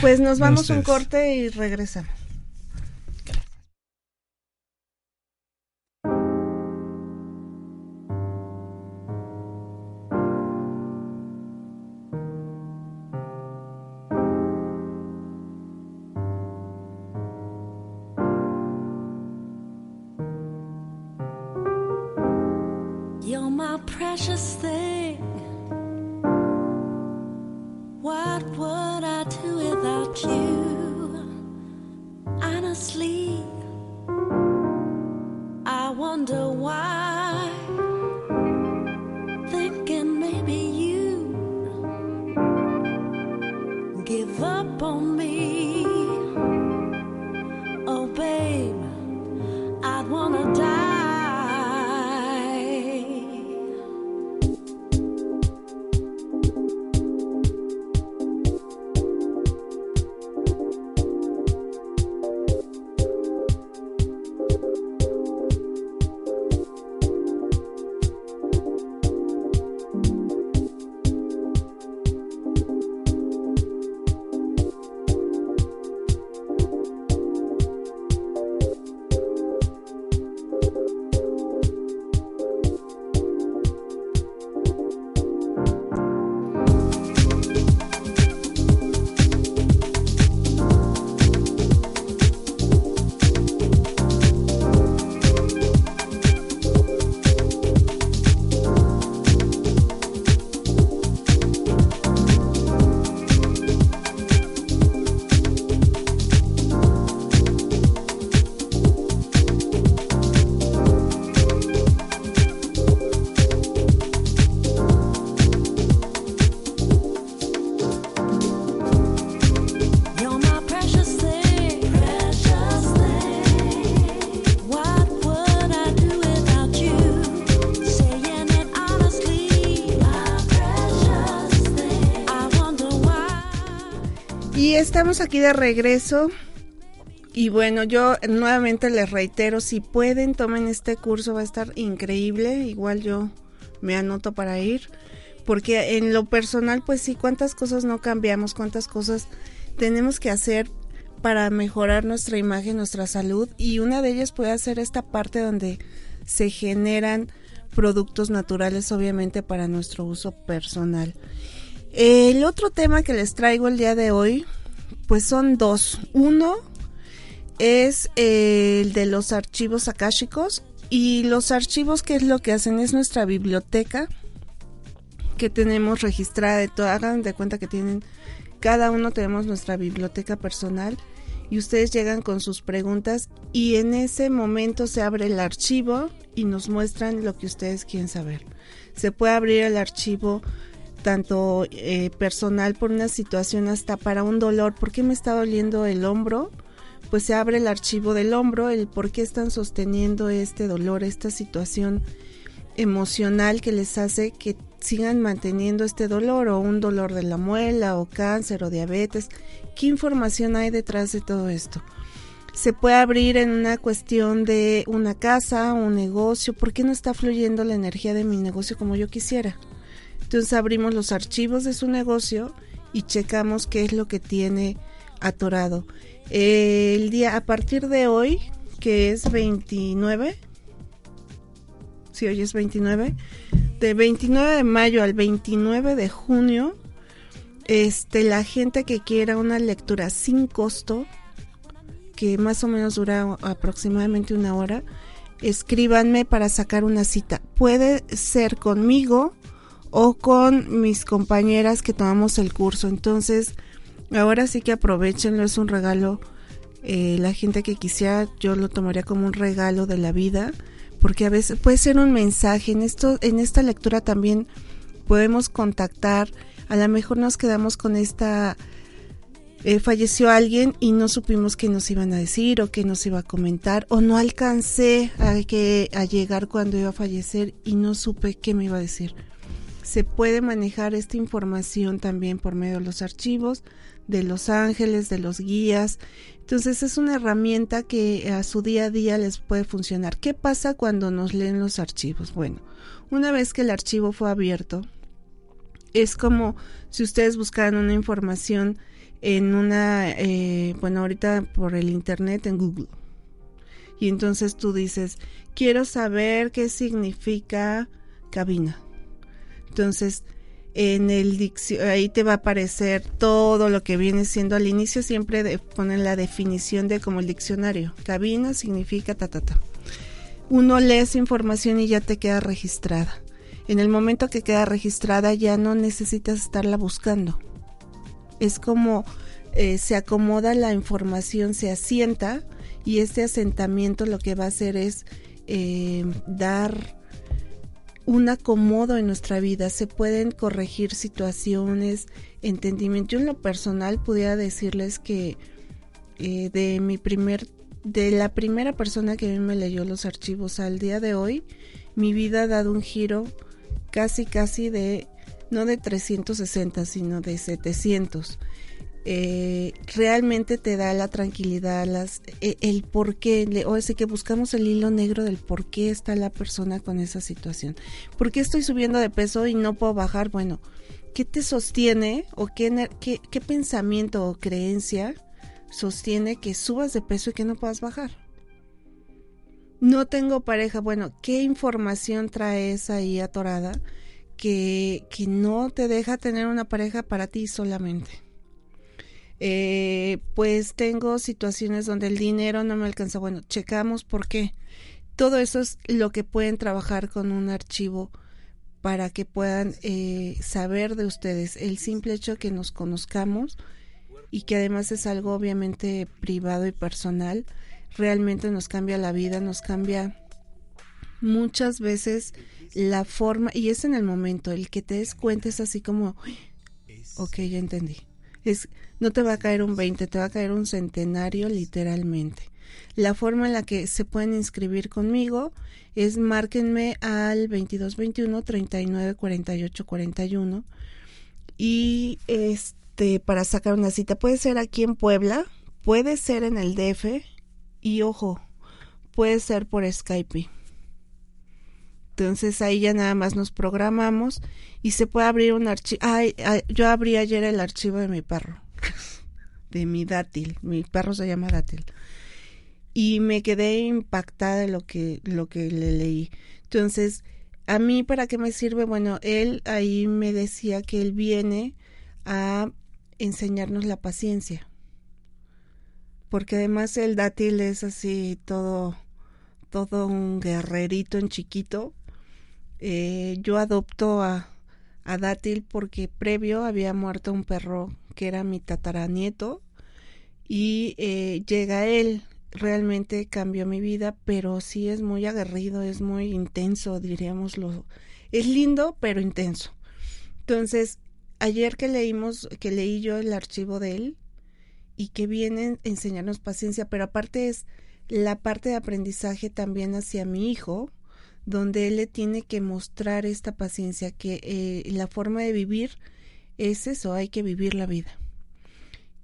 Pues 0.00 0.20
nos 0.20 0.38
vamos 0.38 0.70
un 0.70 0.82
corte 0.82 1.36
y 1.36 1.48
regresamos. 1.50 2.23
Precious 24.16 24.54
thing. 24.54 25.16
What 28.00 28.44
would 28.56 29.02
I 29.02 29.24
do 29.24 29.56
without 29.56 30.22
you? 30.22 31.18
Honestly, 32.40 33.42
I 35.66 35.90
wonder 35.90 36.48
why. 36.52 37.03
Estamos 135.04 135.20
aquí 135.20 135.38
de 135.38 135.52
regreso. 135.52 136.30
Y 137.34 137.50
bueno, 137.50 137.84
yo 137.84 138.16
nuevamente 138.26 138.88
les 138.88 139.10
reitero, 139.10 139.60
si 139.60 139.80
pueden, 139.80 140.34
tomen 140.34 140.66
este 140.66 140.96
curso, 140.96 141.34
va 141.34 141.40
a 141.40 141.44
estar 141.44 141.72
increíble. 141.74 142.54
Igual 142.62 143.02
yo 143.02 143.28
me 143.82 143.96
anoto 143.96 144.32
para 144.32 144.58
ir. 144.60 144.88
Porque 145.44 145.98
en 145.98 146.14
lo 146.14 146.24
personal, 146.24 146.82
pues 146.86 147.02
sí, 147.02 147.16
cuántas 147.16 147.54
cosas 147.54 147.84
no 147.84 148.00
cambiamos, 148.00 148.54
cuántas 148.54 148.88
cosas 148.88 149.28
tenemos 149.76 150.20
que 150.20 150.30
hacer 150.30 150.70
para 151.20 151.50
mejorar 151.50 152.06
nuestra 152.06 152.38
imagen, 152.38 152.78
nuestra 152.78 153.06
salud. 153.06 153.50
Y 153.58 153.80
una 153.80 154.00
de 154.00 154.08
ellas 154.08 154.32
puede 154.32 154.56
ser 154.56 154.78
esta 154.78 155.02
parte 155.02 155.40
donde 155.40 155.80
se 156.24 156.48
generan 156.48 157.30
productos 157.74 158.30
naturales, 158.30 158.90
obviamente, 158.90 159.42
para 159.42 159.68
nuestro 159.68 160.04
uso 160.04 160.32
personal. 160.32 161.12
El 161.92 162.42
otro 162.44 162.70
tema 162.70 163.02
que 163.02 163.12
les 163.12 163.34
traigo 163.34 163.68
el 163.68 163.76
día 163.76 163.94
de 163.94 164.10
hoy, 164.10 164.46
pues 165.06 165.24
son 165.24 165.56
dos. 165.56 166.00
Uno 166.12 166.56
es 167.58 168.10
el 168.16 168.92
de 168.92 169.06
los 169.06 169.32
archivos 169.32 169.88
akáshicos 169.88 170.62
y 170.90 171.24
los 171.24 171.50
archivos, 171.50 172.02
¿qué 172.02 172.16
es 172.16 172.22
lo 172.22 172.38
que 172.38 172.52
hacen? 172.52 172.78
Es 172.78 172.92
nuestra 172.92 173.24
biblioteca 173.24 174.08
que 175.36 175.50
tenemos 175.50 176.00
registrada 176.02 176.58
de. 176.58 176.70
Hagan 176.88 177.22
de 177.22 177.34
cuenta 177.34 177.58
que 177.58 177.66
tienen, 177.66 178.04
cada 178.60 178.90
uno 178.90 179.10
tenemos 179.10 179.46
nuestra 179.46 179.76
biblioteca 179.76 180.36
personal 180.36 180.96
y 181.50 181.58
ustedes 181.58 181.90
llegan 181.90 182.22
con 182.22 182.40
sus 182.40 182.62
preguntas 182.62 183.28
y 183.52 183.76
en 183.76 183.94
ese 183.94 184.30
momento 184.30 184.86
se 184.86 185.02
abre 185.02 185.26
el 185.26 185.38
archivo 185.38 186.08
y 186.34 186.44
nos 186.44 186.68
muestran 186.68 187.24
lo 187.24 187.36
que 187.36 187.46
ustedes 187.46 187.84
quieren 187.84 188.08
saber. 188.08 188.44
Se 188.94 189.12
puede 189.12 189.34
abrir 189.34 189.62
el 189.64 189.76
archivo 189.76 190.42
tanto 191.04 191.66
eh, 191.70 192.10
personal 192.18 192.74
por 192.74 192.90
una 192.90 193.08
situación 193.08 193.68
hasta 193.68 193.96
para 193.96 194.24
un 194.24 194.40
dolor, 194.40 194.74
¿por 194.74 194.90
qué 194.90 195.04
me 195.04 195.12
está 195.12 195.34
doliendo 195.34 195.84
el 195.86 196.04
hombro? 196.04 196.50
Pues 197.10 197.22
se 197.22 197.34
abre 197.34 197.58
el 197.58 197.68
archivo 197.68 198.14
del 198.14 198.32
hombro, 198.32 198.70
el 198.70 198.88
por 198.88 199.12
qué 199.12 199.20
están 199.20 199.52
sosteniendo 199.52 200.30
este 200.30 200.66
dolor, 200.66 201.04
esta 201.04 201.30
situación 201.30 202.02
emocional 202.76 203.60
que 203.60 203.70
les 203.70 203.98
hace 203.98 204.32
que 204.32 204.56
sigan 204.80 205.20
manteniendo 205.20 205.84
este 205.84 206.08
dolor 206.08 206.48
o 206.48 206.58
un 206.58 206.80
dolor 206.80 207.12
de 207.12 207.22
la 207.22 207.36
muela 207.36 207.98
o 207.98 208.06
cáncer 208.06 208.64
o 208.64 208.70
diabetes. 208.70 209.28
¿Qué 209.76 209.86
información 209.86 210.56
hay 210.56 210.70
detrás 210.70 211.12
de 211.12 211.20
todo 211.20 211.50
esto? 211.50 211.82
Se 212.54 212.72
puede 212.72 212.96
abrir 212.96 213.36
en 213.36 213.50
una 213.50 213.76
cuestión 213.76 214.44
de 214.44 214.84
una 214.86 215.14
casa, 215.14 215.74
un 215.74 215.94
negocio, 215.94 216.54
¿por 216.54 216.72
qué 216.72 216.82
no 216.82 216.92
está 216.92 217.12
fluyendo 217.12 217.62
la 217.62 217.74
energía 217.74 218.14
de 218.14 218.24
mi 218.24 218.38
negocio 218.38 218.78
como 218.78 218.96
yo 218.96 219.08
quisiera? 219.08 219.58
Entonces 220.24 220.52
abrimos 220.52 220.92
los 220.92 221.12
archivos 221.12 221.64
de 221.64 221.72
su 221.72 221.86
negocio 221.88 222.52
y 222.92 223.02
checamos 223.02 223.66
qué 223.66 223.84
es 223.84 223.92
lo 223.92 224.08
que 224.08 224.20
tiene 224.20 224.76
atorado. 225.20 225.86
El 226.30 227.10
día 227.10 227.36
a 227.36 227.44
partir 227.44 227.88
de 227.88 228.06
hoy, 228.06 228.40
que 228.80 229.10
es 229.10 229.30
29, 229.30 230.36
si 232.12 232.26
hoy 232.26 232.40
es 232.40 232.52
29, 232.52 233.14
de 233.80 233.94
29 233.94 234.56
de 234.56 234.64
mayo 234.64 235.02
al 235.02 235.12
29 235.12 235.94
de 235.94 236.08
junio, 236.08 236.76
este, 237.66 238.22
la 238.24 238.44
gente 238.44 238.84
que 238.84 239.00
quiera 239.00 239.36
una 239.36 239.58
lectura 239.58 240.10
sin 240.10 240.46
costo, 240.46 241.06
que 242.16 242.38
más 242.38 242.64
o 242.64 242.68
menos 242.68 242.94
dura 242.94 243.36
aproximadamente 243.42 244.34
una 244.34 244.54
hora, 244.54 244.82
escríbanme 245.42 246.24
para 246.24 246.48
sacar 246.48 246.84
una 246.84 247.04
cita. 247.04 247.40
Puede 247.56 248.04
ser 248.16 248.56
conmigo 248.56 249.34
o 249.96 250.14
con 250.14 250.80
mis 250.80 251.04
compañeras 251.04 251.80
que 251.80 251.92
tomamos 251.92 252.38
el 252.38 252.52
curso. 252.52 252.88
Entonces, 252.88 253.54
ahora 254.10 254.48
sí 254.48 254.60
que 254.60 254.72
aprovechenlo, 254.72 255.44
es 255.44 255.56
un 255.56 255.68
regalo. 255.68 256.20
Eh, 256.82 257.16
la 257.20 257.32
gente 257.32 257.62
que 257.62 257.76
quisiera, 257.76 258.28
yo 258.40 258.56
lo 258.56 258.68
tomaría 258.68 259.04
como 259.04 259.24
un 259.24 259.32
regalo 259.32 259.86
de 259.86 259.96
la 259.96 260.10
vida 260.10 260.50
porque 260.98 261.26
a 261.26 261.30
veces 261.30 261.60
puede 261.60 261.78
ser 261.78 261.96
un 261.98 262.12
mensaje. 262.12 262.72
En, 262.72 262.82
esto, 262.82 263.18
en 263.20 263.38
esta 263.38 263.62
lectura 263.62 264.00
también 264.00 264.48
podemos 265.06 265.48
contactar, 265.48 266.28
a 266.68 266.74
lo 266.74 266.88
mejor 266.88 267.18
nos 267.18 267.36
quedamos 267.36 267.76
con 267.76 267.94
esta... 267.94 268.56
Eh, 269.62 269.78
falleció 269.78 270.28
alguien 270.28 270.74
y 270.80 270.90
no 270.90 271.06
supimos 271.08 271.56
qué 271.56 271.68
nos 271.68 271.88
iban 271.90 272.12
a 272.12 272.16
decir 272.16 272.60
o 272.60 272.70
qué 272.70 272.84
nos 272.84 273.06
iba 273.06 273.20
a 273.20 273.22
comentar 273.22 273.86
o 273.88 274.00
no 274.02 274.18
alcancé 274.18 275.10
a, 275.18 275.40
que, 275.44 275.88
a 275.94 276.04
llegar 276.04 276.48
cuando 276.48 276.76
iba 276.76 276.90
a 276.90 276.92
fallecer 276.92 277.54
y 277.64 277.76
no 277.76 277.94
supe 277.94 278.34
qué 278.34 278.54
me 278.54 278.64
iba 278.64 278.76
a 278.76 278.80
decir. 278.80 279.14
Se 279.84 280.02
puede 280.02 280.40
manejar 280.40 280.94
esta 280.94 281.18
información 281.18 282.00
también 282.00 282.38
por 282.38 282.54
medio 282.54 282.78
de 282.78 282.84
los 282.86 283.02
archivos, 283.02 283.62
de 284.08 284.22
los 284.22 284.48
ángeles, 284.48 285.10
de 285.10 285.18
los 285.18 285.38
guías. 285.40 285.98
Entonces 286.40 286.82
es 286.82 286.96
una 286.96 287.16
herramienta 287.16 287.82
que 287.82 288.32
a 288.32 288.42
su 288.44 288.62
día 288.62 288.86
a 288.86 288.90
día 288.90 289.18
les 289.18 289.38
puede 289.38 289.64
funcionar. 289.64 290.16
¿Qué 290.16 290.32
pasa 290.32 290.72
cuando 290.72 291.10
nos 291.10 291.34
leen 291.34 291.60
los 291.60 291.78
archivos? 291.78 292.32
Bueno, 292.32 292.62
una 293.10 293.30
vez 293.30 293.52
que 293.52 293.60
el 293.60 293.68
archivo 293.70 294.12
fue 294.12 294.30
abierto, 294.30 294.86
es 295.92 296.16
como 296.16 296.56
si 296.88 297.02
ustedes 297.02 297.36
buscaran 297.36 297.76
una 297.76 297.92
información 297.92 298.78
en 299.20 299.54
una, 299.54 300.10
eh, 300.12 300.74
bueno, 300.80 301.00
ahorita 301.00 301.42
por 301.54 301.74
el 301.74 301.90
internet 301.90 302.46
en 302.46 302.56
Google. 302.56 302.88
Y 304.00 304.08
entonces 304.08 304.56
tú 304.56 304.72
dices, 304.72 305.18
quiero 305.54 305.84
saber 305.84 306.52
qué 306.52 306.70
significa 306.70 307.90
cabina. 308.30 308.83
Entonces 309.74 310.22
en 310.74 311.10
el 311.10 311.52
ahí 311.88 312.08
te 312.08 312.22
va 312.22 312.32
a 312.32 312.36
aparecer 312.36 313.02
todo 313.02 313.68
lo 313.68 313.82
que 313.82 313.96
viene 313.96 314.24
siendo 314.24 314.54
al 314.54 314.68
inicio 314.68 315.02
siempre 315.02 315.58
ponen 315.58 316.04
la 316.04 316.14
definición 316.14 316.86
de 316.86 317.00
como 317.00 317.18
el 317.18 317.26
diccionario. 317.26 317.92
Cabina 318.04 318.54
significa 318.54 319.16
ta 319.16 319.26
ta 319.26 319.40
ta. 319.40 319.58
Uno 320.48 320.78
lee 320.78 320.98
esa 320.98 321.18
información 321.18 321.80
y 321.80 321.88
ya 321.88 322.00
te 322.00 322.18
queda 322.18 322.38
registrada. 322.38 323.20
En 323.66 323.80
el 323.80 323.88
momento 323.88 324.30
que 324.30 324.42
queda 324.42 324.64
registrada 324.64 325.34
ya 325.34 325.56
no 325.56 325.74
necesitas 325.74 326.38
estarla 326.38 326.76
buscando. 326.76 327.40
Es 328.38 328.60
como 328.60 329.04
eh, 329.54 329.78
se 329.78 329.96
acomoda 329.96 330.54
la 330.54 330.72
información 330.72 331.54
se 331.54 331.72
asienta 331.72 332.44
y 332.84 333.00
este 333.00 333.24
asentamiento 333.24 334.06
lo 334.06 334.20
que 334.20 334.36
va 334.36 334.44
a 334.44 334.48
hacer 334.48 334.76
es 334.76 335.04
eh, 335.48 336.04
dar 336.28 336.96
un 338.06 338.28
acomodo 338.28 338.96
en 338.96 339.06
nuestra 339.06 339.40
vida, 339.40 339.70
se 339.70 339.86
pueden 339.86 340.30
corregir 340.30 340.94
situaciones, 340.94 342.06
entendimiento. 342.42 343.12
Yo 343.12 343.18
en 343.20 343.26
lo 343.26 343.40
personal 343.40 344.02
pudiera 344.02 344.36
decirles 344.36 344.98
que 344.98 345.38
eh, 346.18 346.50
de 346.52 346.80
mi 346.80 346.98
primer, 346.98 347.48
de 347.82 348.10
la 348.10 348.34
primera 348.34 348.72
persona 348.72 349.16
que 349.16 349.38
me 349.40 349.56
leyó 349.56 349.84
los 349.84 350.04
archivos 350.04 350.60
al 350.60 350.78
día 350.78 351.00
de 351.00 351.14
hoy, 351.14 351.44
mi 351.94 352.12
vida 352.12 352.42
ha 352.42 352.46
dado 352.46 352.72
un 352.72 352.82
giro 352.82 353.24
casi 353.90 354.26
casi 354.26 354.70
de 354.70 355.06
no 355.50 355.64
de 355.64 355.76
360 355.76 356.84
sino 356.84 357.20
de 357.20 357.38
700 357.38 358.38
eh, 359.06 359.74
realmente 359.94 360.56
te 360.56 360.78
da 360.78 360.94
la 360.94 361.08
tranquilidad, 361.08 361.86
e, 362.40 362.56
el 362.62 362.84
por 362.84 363.16
qué, 363.16 363.64
o 363.66 363.78
sea 363.80 363.94
que 363.94 364.06
buscamos 364.06 364.54
el 364.54 364.66
hilo 364.66 364.90
negro 364.90 365.24
del 365.24 365.36
por 365.36 365.66
qué 365.66 365.90
está 365.90 366.16
la 366.16 366.30
persona 366.30 366.80
con 366.80 366.98
esa 366.98 367.20
situación. 367.20 367.76
¿Por 368.16 368.32
qué 368.32 368.40
estoy 368.40 368.62
subiendo 368.62 368.98
de 368.98 369.10
peso 369.10 369.46
y 369.46 369.54
no 369.54 369.74
puedo 369.74 369.92
bajar? 369.92 370.30
Bueno, 370.30 370.58
¿qué 371.14 371.26
te 371.26 371.42
sostiene 371.42 372.24
o 372.34 372.46
qué, 372.46 372.88
pensamiento 373.46 374.26
o 374.26 374.36
creencia 374.36 375.14
sostiene 375.70 376.36
que 376.36 376.54
subas 376.54 376.94
de 376.94 377.02
peso 377.02 377.30
y 377.30 377.34
que 377.34 377.44
no 377.44 377.56
puedas 377.56 377.82
bajar? 377.82 378.10
No 379.80 380.06
tengo 380.06 380.40
pareja. 380.40 380.80
Bueno, 380.80 381.12
¿qué 381.20 381.42
información 381.42 382.30
traes 382.30 382.88
ahí 382.88 383.20
atorada 383.20 383.78
que, 384.38 385.04
que 385.10 385.26
no 385.26 385.68
te 385.68 385.88
deja 385.88 386.16
tener 386.16 386.46
una 386.46 386.64
pareja 386.64 387.02
para 387.02 387.26
ti 387.26 387.46
solamente? 387.48 388.23
Eh, 389.46 390.20
pues 390.32 390.72
tengo 390.72 391.18
situaciones 391.18 391.84
donde 391.84 392.06
el 392.06 392.16
dinero 392.16 392.64
no 392.64 392.76
me 392.76 392.86
alcanza. 392.86 393.18
Bueno, 393.18 393.42
checamos 393.46 394.02
por 394.02 394.26
qué. 394.26 394.54
Todo 395.16 395.36
eso 395.36 395.60
es 395.60 395.76
lo 395.86 396.12
que 396.12 396.24
pueden 396.24 396.56
trabajar 396.56 397.10
con 397.10 397.30
un 397.30 397.50
archivo 397.50 398.10
para 398.80 399.10
que 399.10 399.26
puedan 399.26 399.74
eh, 399.82 400.38
saber 400.40 400.96
de 400.96 401.04
ustedes. 401.04 401.58
El 401.58 401.76
simple 401.76 402.14
hecho 402.14 402.36
que 402.36 402.50
nos 402.50 402.72
conozcamos 402.72 403.58
y 404.30 404.42
que 404.44 404.56
además 404.56 404.90
es 404.92 405.06
algo 405.06 405.34
obviamente 405.34 406.08
privado 406.20 406.66
y 406.66 406.72
personal, 406.72 407.44
realmente 407.98 408.50
nos 408.50 408.68
cambia 408.68 408.96
la 408.96 409.12
vida, 409.12 409.40
nos 409.40 409.60
cambia 409.60 410.24
muchas 411.20 411.80
veces 411.80 412.32
la 412.72 413.04
forma, 413.04 413.50
y 413.52 413.68
es 413.68 413.84
en 413.84 413.94
el 413.94 414.04
momento, 414.04 414.52
el 414.52 414.70
que 414.70 414.80
te 414.80 414.94
des 414.94 415.14
cuenta 415.14 415.50
es 415.50 415.60
así 415.60 415.82
como, 415.82 416.16
ok, 417.18 417.36
ya 417.40 417.58
entendí 417.58 417.98
es, 418.44 418.68
no 419.04 419.12
te 419.12 419.22
va 419.22 419.34
a 419.34 419.38
caer 419.38 419.62
un 419.62 419.76
20, 419.76 420.06
te 420.06 420.18
va 420.18 420.24
a 420.24 420.30
caer 420.30 420.50
un 420.50 420.66
centenario 420.66 421.48
literalmente. 421.48 422.50
La 422.96 423.14
forma 423.14 423.46
en 423.46 423.52
la 423.52 423.62
que 423.62 423.86
se 423.86 424.04
pueden 424.04 424.34
inscribir 424.34 424.88
conmigo 424.88 425.52
es 425.94 426.16
márquenme 426.16 426.96
al 427.00 427.48
2221 427.48 428.42
39 428.42 429.14
48 429.14 429.86
41 429.86 430.64
y 431.56 432.18
es 432.26 432.74
este 432.94 433.18
para 433.18 433.42
sacar 433.44 433.74
una 433.74 433.90
cita. 433.90 434.14
Puede 434.14 434.36
ser 434.36 434.56
aquí 434.56 434.84
en 434.84 434.94
Puebla, 434.94 435.44
puede 435.82 436.16
ser 436.16 436.44
en 436.44 436.58
el 436.58 436.76
DF 436.76 437.24
y 437.80 438.02
ojo, 438.02 438.40
puede 439.10 439.40
ser 439.40 439.66
por 439.66 439.90
Skype. 439.90 440.48
Entonces 442.10 442.62
ahí 442.62 442.78
ya 442.78 442.94
nada 442.94 443.16
más 443.16 443.34
nos 443.34 443.50
programamos 443.50 444.42
y 444.80 444.92
se 444.92 445.08
puede 445.08 445.26
abrir 445.26 445.54
un 445.54 445.66
archivo. 445.66 445.98
Ay, 446.02 446.36
yo 446.68 446.88
abrí 446.88 447.16
ayer 447.16 447.42
el 447.42 447.58
archivo 447.58 447.98
de 447.98 448.06
mi 448.06 448.22
perro, 448.22 448.62
de 449.74 449.84
mi 449.84 450.06
dátil. 450.06 450.56
Mi 450.62 450.82
perro 450.82 451.12
se 451.12 451.26
llama 451.26 451.48
dátil. 451.48 451.84
Y 452.94 453.20
me 453.20 453.42
quedé 453.42 453.80
impactada 453.80 454.56
de 454.56 454.68
lo 454.68 454.80
que, 454.80 455.20
lo 455.24 455.48
que 455.48 455.70
le 455.70 455.92
leí. 455.92 456.30
Entonces, 456.62 457.24
a 457.66 457.78
mí, 457.78 458.02
¿para 458.02 458.26
qué 458.26 458.38
me 458.38 458.52
sirve? 458.52 458.86
Bueno, 458.86 459.18
él 459.20 459.60
ahí 459.66 460.06
me 460.06 460.32
decía 460.32 460.80
que 460.80 461.02
él 461.02 461.12
viene 461.12 461.74
a 462.24 462.70
enseñarnos 463.18 463.84
la 463.84 463.96
paciencia. 463.96 464.66
Porque 466.30 466.56
además 466.56 466.96
el 466.96 467.16
dátil 467.16 467.60
es 467.60 467.84
así 467.84 468.38
todo, 468.46 468.96
todo 469.68 470.06
un 470.06 470.40
guerrerito 470.40 471.18
en 471.18 471.28
chiquito 471.28 471.92
eh, 472.86 473.38
yo 473.40 473.56
adopto 473.56 474.20
a, 474.22 474.48
a 475.04 475.16
Dátil 475.16 475.62
porque 475.62 476.06
previo 476.06 476.64
había 476.64 476.92
muerto 476.92 477.32
un 477.32 477.44
perro 477.44 477.96
que 478.14 478.28
era 478.28 478.44
mi 478.44 478.60
tataranieto 478.60 479.62
y 480.48 480.94
eh, 480.98 481.42
llega 481.46 481.86
él. 481.86 482.22
Realmente 482.50 483.26
cambió 483.26 483.66
mi 483.66 483.80
vida, 483.80 484.16
pero 484.24 484.60
sí 484.60 484.88
es 484.88 485.02
muy 485.02 485.26
aguerrido, 485.26 485.82
es 485.82 486.00
muy 486.00 486.32
intenso, 486.32 487.00
diríamoslo. 487.00 487.84
Es 488.30 488.46
lindo, 488.46 488.96
pero 489.00 489.20
intenso. 489.20 489.74
Entonces, 490.40 490.98
ayer 491.40 491.76
que 491.76 491.88
leímos, 491.88 492.48
que 492.60 492.70
leí 492.70 493.00
yo 493.00 493.18
el 493.18 493.32
archivo 493.32 493.80
de 493.80 493.96
él 493.96 494.16
y 494.96 495.08
que 495.08 495.26
viene 495.26 495.66
a 495.66 495.88
enseñarnos 495.88 496.38
paciencia, 496.38 496.88
pero 496.88 497.04
aparte 497.04 497.48
es 497.48 497.66
la 498.08 498.38
parte 498.38 498.68
de 498.68 498.76
aprendizaje 498.76 499.50
también 499.50 499.94
hacia 499.94 500.24
mi 500.24 500.50
hijo, 500.50 500.90
donde 501.46 501.88
él 501.88 501.96
le 501.96 502.06
tiene 502.06 502.42
que 502.42 502.60
mostrar 502.60 503.26
esta 503.26 503.52
paciencia, 503.56 504.10
que 504.10 504.40
eh, 504.42 504.90
la 504.92 505.06
forma 505.06 505.42
de 505.42 505.52
vivir 505.52 505.98
es 506.58 506.86
eso, 506.86 507.12
hay 507.12 507.28
que 507.28 507.42
vivir 507.42 507.74
la 507.74 507.86
vida. 507.86 508.18